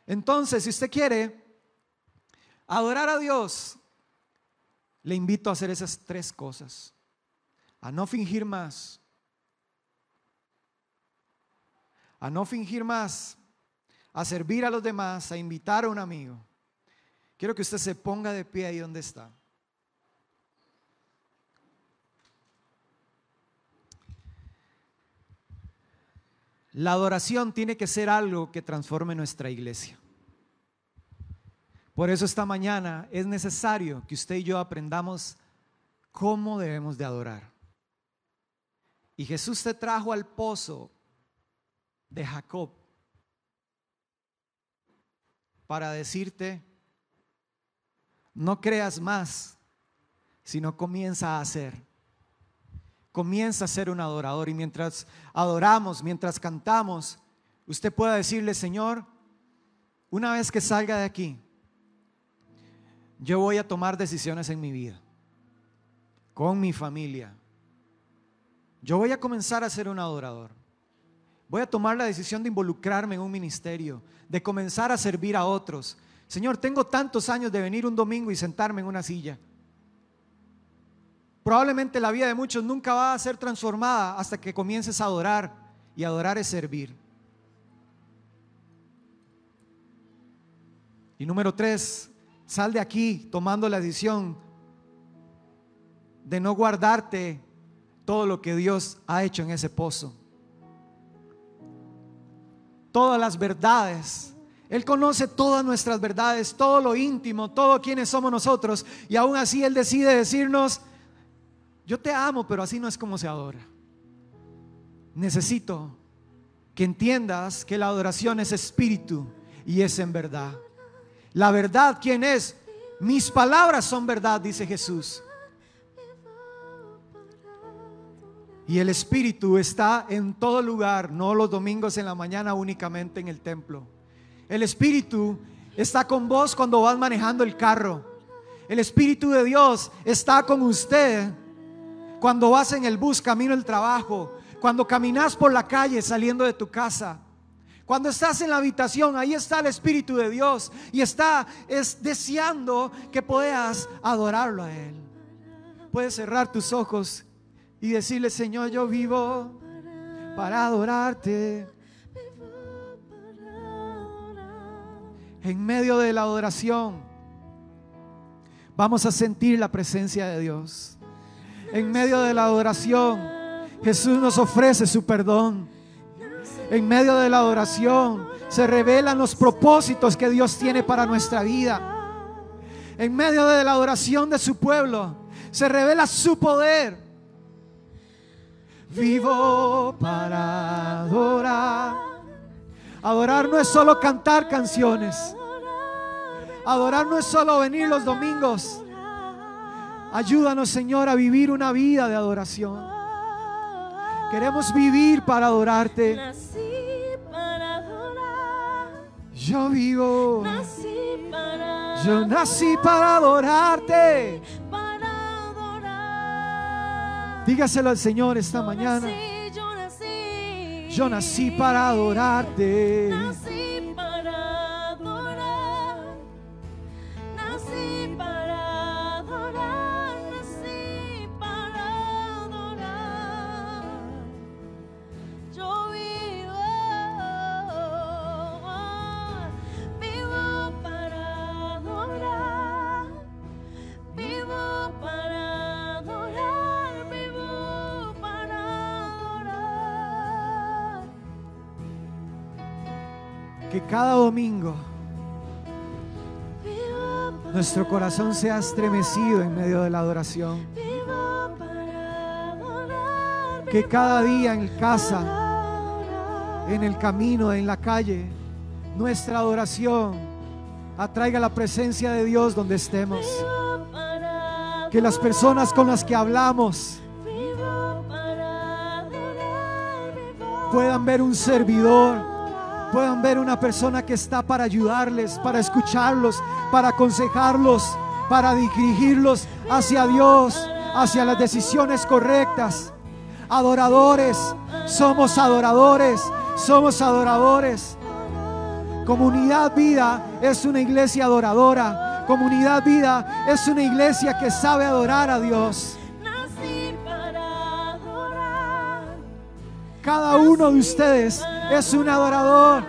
Entonces, 0.05 0.63
si 0.63 0.69
usted 0.69 0.89
quiere 0.89 1.43
adorar 2.67 3.09
a 3.09 3.19
Dios, 3.19 3.77
le 5.03 5.15
invito 5.15 5.49
a 5.49 5.53
hacer 5.53 5.69
esas 5.69 5.97
tres 5.99 6.31
cosas 6.33 6.93
a 7.81 7.91
no 7.91 8.05
fingir 8.05 8.45
más, 8.45 9.01
a 12.19 12.29
no 12.29 12.45
fingir 12.45 12.83
más, 12.83 13.37
a 14.13 14.23
servir 14.23 14.63
a 14.63 14.69
los 14.69 14.83
demás, 14.83 15.31
a 15.31 15.37
invitar 15.37 15.85
a 15.85 15.89
un 15.89 15.97
amigo. 15.97 16.39
Quiero 17.37 17.55
que 17.55 17.63
usted 17.63 17.79
se 17.79 17.95
ponga 17.95 18.31
de 18.33 18.45
pie 18.45 18.67
ahí 18.67 18.77
donde 18.77 18.99
está. 18.99 19.31
La 26.73 26.93
adoración 26.93 27.53
tiene 27.53 27.75
que 27.75 27.87
ser 27.87 28.09
algo 28.09 28.51
que 28.51 28.61
transforme 28.61 29.15
nuestra 29.15 29.49
iglesia. 29.49 29.97
Por 31.93 32.09
eso 32.09 32.25
esta 32.25 32.45
mañana 32.45 33.07
es 33.11 33.25
necesario 33.25 34.05
que 34.07 34.15
usted 34.15 34.35
y 34.35 34.43
yo 34.43 34.57
aprendamos 34.57 35.37
cómo 36.11 36.57
debemos 36.57 36.97
de 36.97 37.05
adorar. 37.05 37.51
Y 39.17 39.25
Jesús 39.25 39.61
te 39.61 39.73
trajo 39.73 40.13
al 40.13 40.25
pozo 40.25 40.89
de 42.09 42.25
Jacob 42.25 42.71
para 45.67 45.91
decirte, 45.91 46.61
no 48.33 48.59
creas 48.59 48.99
más, 48.99 49.57
sino 50.43 50.75
comienza 50.75 51.37
a 51.37 51.41
hacer. 51.41 51.90
Comienza 53.11 53.65
a 53.65 53.67
ser 53.67 53.89
un 53.89 53.99
adorador 53.99 54.49
y 54.49 54.53
mientras 54.53 55.05
adoramos, 55.33 56.03
mientras 56.03 56.39
cantamos, 56.39 57.19
usted 57.65 57.93
pueda 57.93 58.15
decirle, 58.15 58.53
Señor, 58.53 59.05
una 60.09 60.33
vez 60.33 60.51
que 60.51 60.61
salga 60.61 60.97
de 60.97 61.05
aquí, 61.05 61.39
yo 63.19 63.39
voy 63.39 63.57
a 63.57 63.67
tomar 63.67 63.97
decisiones 63.97 64.49
en 64.49 64.59
mi 64.59 64.71
vida, 64.71 64.99
con 66.33 66.59
mi 66.59 66.73
familia, 66.73 67.35
yo 68.81 68.97
voy 68.97 69.11
a 69.11 69.19
comenzar 69.19 69.63
a 69.63 69.69
ser 69.69 69.87
un 69.87 69.99
adorador. 69.99 70.51
Voy 71.47 71.61
a 71.61 71.69
tomar 71.69 71.97
la 71.97 72.05
decisión 72.05 72.41
de 72.41 72.47
involucrarme 72.47 73.15
en 73.15 73.21
un 73.21 73.29
ministerio, 73.29 74.01
de 74.29 74.41
comenzar 74.41 74.91
a 74.91 74.97
servir 74.97 75.35
a 75.35 75.45
otros. 75.45 75.97
Señor, 76.27 76.57
tengo 76.57 76.85
tantos 76.85 77.27
años 77.29 77.51
de 77.51 77.61
venir 77.61 77.85
un 77.85 77.95
domingo 77.95 78.31
y 78.31 78.35
sentarme 78.35 78.81
en 78.81 78.87
una 78.87 79.03
silla. 79.03 79.37
Probablemente 81.51 81.99
la 81.99 82.11
vida 82.11 82.27
de 82.27 82.33
muchos 82.33 82.63
nunca 82.63 82.93
va 82.93 83.13
a 83.13 83.19
ser 83.19 83.35
transformada 83.35 84.17
hasta 84.17 84.39
que 84.39 84.53
comiences 84.53 85.01
a 85.01 85.03
adorar. 85.03 85.53
Y 85.97 86.05
adorar 86.05 86.37
es 86.37 86.47
servir. 86.47 86.95
Y 91.19 91.25
número 91.25 91.53
tres, 91.53 92.09
sal 92.45 92.71
de 92.71 92.79
aquí 92.79 93.27
tomando 93.29 93.67
la 93.67 93.81
decisión 93.81 94.37
de 96.23 96.39
no 96.39 96.53
guardarte 96.53 97.41
todo 98.05 98.25
lo 98.25 98.41
que 98.41 98.55
Dios 98.55 98.99
ha 99.05 99.25
hecho 99.25 99.43
en 99.43 99.51
ese 99.51 99.69
pozo. 99.69 100.15
Todas 102.93 103.19
las 103.19 103.37
verdades. 103.37 104.33
Él 104.69 104.85
conoce 104.85 105.27
todas 105.27 105.65
nuestras 105.65 105.99
verdades, 105.99 106.55
todo 106.55 106.79
lo 106.79 106.95
íntimo, 106.95 107.51
todo 107.51 107.81
quienes 107.81 108.07
somos 108.07 108.31
nosotros. 108.31 108.85
Y 109.09 109.17
aún 109.17 109.35
así 109.35 109.65
Él 109.65 109.73
decide 109.73 110.15
decirnos, 110.15 110.79
yo 111.91 111.99
te 111.99 112.13
amo, 112.13 112.47
pero 112.47 112.63
así 112.63 112.79
no 112.79 112.87
es 112.87 112.97
como 112.97 113.17
se 113.17 113.27
adora. 113.27 113.59
Necesito 115.13 115.93
que 116.73 116.85
entiendas 116.85 117.65
que 117.65 117.77
la 117.77 117.87
adoración 117.87 118.39
es 118.39 118.53
espíritu 118.53 119.27
y 119.65 119.81
es 119.81 119.99
en 119.99 120.13
verdad. 120.13 120.53
La 121.33 121.51
verdad, 121.51 121.97
¿quién 122.01 122.23
es? 122.23 122.55
Mis 123.01 123.29
palabras 123.29 123.83
son 123.83 124.07
verdad, 124.07 124.39
dice 124.39 124.65
Jesús. 124.65 125.21
Y 128.69 128.79
el 128.79 128.87
Espíritu 128.87 129.57
está 129.57 130.05
en 130.07 130.33
todo 130.33 130.61
lugar, 130.61 131.11
no 131.11 131.35
los 131.35 131.49
domingos 131.49 131.97
en 131.97 132.05
la 132.05 132.15
mañana 132.15 132.53
únicamente 132.53 133.19
en 133.19 133.27
el 133.27 133.41
templo. 133.41 133.85
El 134.47 134.63
Espíritu 134.63 135.37
está 135.75 136.07
con 136.07 136.29
vos 136.29 136.55
cuando 136.55 136.83
vas 136.83 136.97
manejando 136.97 137.43
el 137.43 137.57
carro. 137.57 138.05
El 138.69 138.79
Espíritu 138.79 139.31
de 139.31 139.43
Dios 139.43 139.91
está 140.05 140.43
con 140.43 140.61
usted 140.61 141.33
cuando 142.21 142.51
vas 142.51 142.71
en 142.73 142.85
el 142.85 142.99
bus 142.99 143.19
camino 143.19 143.51
al 143.51 143.65
trabajo, 143.65 144.31
cuando 144.59 144.85
caminas 144.87 145.35
por 145.35 145.51
la 145.51 145.67
calle 145.67 146.03
saliendo 146.03 146.43
de 146.43 146.53
tu 146.53 146.69
casa. 146.69 147.17
Cuando 147.83 148.09
estás 148.09 148.39
en 148.41 148.51
la 148.51 148.57
habitación, 148.57 149.17
ahí 149.17 149.33
está 149.33 149.59
el 149.59 149.65
Espíritu 149.65 150.15
de 150.15 150.29
Dios 150.29 150.71
y 150.91 151.01
está 151.01 151.47
es 151.67 152.03
deseando 152.03 152.91
que 153.11 153.23
puedas 153.23 153.89
adorarlo 154.03 154.61
a 154.61 154.71
Él. 154.71 154.93
Puedes 155.91 156.13
cerrar 156.13 156.51
tus 156.51 156.71
ojos 156.73 157.25
y 157.81 157.89
decirle, 157.89 158.29
Señor, 158.29 158.69
yo 158.69 158.87
vivo 158.87 159.59
para 160.35 160.67
adorarte. 160.67 161.67
En 165.41 165.65
medio 165.65 165.97
de 165.97 166.13
la 166.13 166.21
adoración, 166.21 167.01
vamos 168.77 169.07
a 169.07 169.11
sentir 169.11 169.57
la 169.57 169.71
presencia 169.71 170.27
de 170.27 170.39
Dios. 170.39 170.99
En 171.73 171.91
medio 171.91 172.21
de 172.21 172.33
la 172.33 172.45
adoración, 172.45 173.19
Jesús 173.83 174.17
nos 174.17 174.37
ofrece 174.37 174.85
su 174.85 175.05
perdón. 175.05 175.69
En 176.69 176.87
medio 176.87 177.15
de 177.15 177.29
la 177.29 177.37
adoración 177.37 178.27
se 178.49 178.67
revelan 178.67 179.17
los 179.17 179.35
propósitos 179.35 180.17
que 180.17 180.29
Dios 180.29 180.57
tiene 180.57 180.83
para 180.83 181.05
nuestra 181.05 181.41
vida. 181.43 181.81
En 182.97 183.15
medio 183.15 183.47
de 183.47 183.63
la 183.63 183.71
adoración 183.71 184.29
de 184.29 184.37
su 184.37 184.55
pueblo 184.55 185.15
se 185.51 185.67
revela 185.69 186.05
su 186.07 186.37
poder. 186.37 186.97
Vivo 188.89 189.95
para 189.99 191.01
adorar. 191.01 191.95
Adorar 193.01 193.49
no 193.49 193.57
es 193.57 193.67
solo 193.67 193.99
cantar 193.99 194.49
canciones. 194.49 195.35
Adorar 196.65 197.07
no 197.07 197.17
es 197.17 197.25
solo 197.25 197.59
venir 197.59 197.87
los 197.87 198.03
domingos. 198.05 198.81
Ayúdanos, 200.13 200.69
Señor, 200.69 201.07
a 201.07 201.15
vivir 201.15 201.51
una 201.51 201.71
vida 201.71 202.07
de 202.09 202.15
adoración. 202.15 202.85
Queremos 204.31 204.73
vivir 204.73 205.21
para 205.23 205.47
adorarte. 205.47 206.17
Yo 209.33 209.69
vivo. 209.69 210.43
Yo 212.05 212.27
nací 212.27 212.75
para 212.83 213.17
adorarte. 213.17 214.41
Dígaselo 217.45 217.89
al 217.89 217.97
Señor 217.97 218.37
esta 218.37 218.61
mañana. 218.61 219.07
Yo 220.89 221.09
nací 221.09 221.51
para 221.51 221.89
adorarte. 221.89 223.11
Nuestro 257.61 257.87
corazón 257.87 258.33
sea 258.33 258.57
estremecido 258.57 259.43
en 259.43 259.55
medio 259.55 259.83
de 259.83 259.91
la 259.91 259.99
adoración. 259.99 260.65
Que 263.71 263.87
cada 263.87 264.23
día 264.23 264.55
en 264.55 264.67
casa, 264.79 265.21
en 266.67 266.83
el 266.83 266.97
camino, 266.97 267.53
en 267.53 267.67
la 267.67 267.77
calle, 267.77 268.25
nuestra 268.97 269.37
adoración 269.37 270.15
atraiga 270.97 271.39
la 271.39 271.49
presencia 271.49 272.09
de 272.13 272.25
Dios 272.25 272.55
donde 272.55 272.73
estemos. 272.73 273.27
Que 274.89 274.99
las 274.99 275.19
personas 275.19 275.71
con 275.71 275.85
las 275.85 276.03
que 276.03 276.15
hablamos 276.15 276.99
puedan 280.71 281.05
ver 281.05 281.21
un 281.21 281.35
servidor 281.35 282.31
puedan 282.91 283.21
ver 283.21 283.39
una 283.39 283.57
persona 283.59 284.05
que 284.05 284.13
está 284.13 284.41
para 284.41 284.65
ayudarles, 284.65 285.39
para 285.39 285.59
escucharlos, 285.59 286.43
para 286.71 286.89
aconsejarlos, 286.89 287.97
para 288.29 288.53
dirigirlos 288.55 289.47
hacia 289.69 290.07
Dios, 290.07 290.69
hacia 290.95 291.25
las 291.25 291.37
decisiones 291.37 292.05
correctas. 292.05 292.93
Adoradores, 293.49 294.37
somos 294.85 295.37
adoradores, 295.37 296.21
somos 296.55 297.01
adoradores. 297.01 297.97
Comunidad 299.05 299.75
Vida 299.75 300.23
es 300.41 300.63
una 300.63 300.79
iglesia 300.79 301.25
adoradora. 301.25 302.23
Comunidad 302.27 302.83
Vida 302.83 303.45
es 303.47 303.67
una 303.67 303.83
iglesia 303.83 304.37
que 304.37 304.49
sabe 304.49 304.85
adorar 304.85 305.29
a 305.29 305.39
Dios. 305.39 305.97
Cada 310.01 310.37
uno 310.37 310.71
de 310.71 310.79
ustedes 310.79 311.43
es 311.71 311.93
un 311.93 312.09
adorador. 312.09 312.83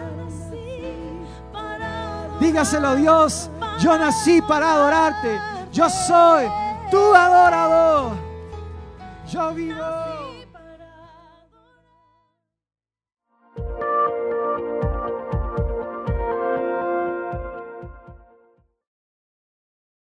Dígaselo 2.40 2.88
a 2.88 2.94
Dios, 2.96 3.50
yo 3.82 3.98
nací 3.98 4.40
para 4.42 4.72
adorarte. 4.72 5.40
Yo 5.72 5.90
soy 5.90 6.46
tu 6.90 7.14
adorador. 7.14 8.12
Yo 9.28 9.54
vivo. 9.54 10.11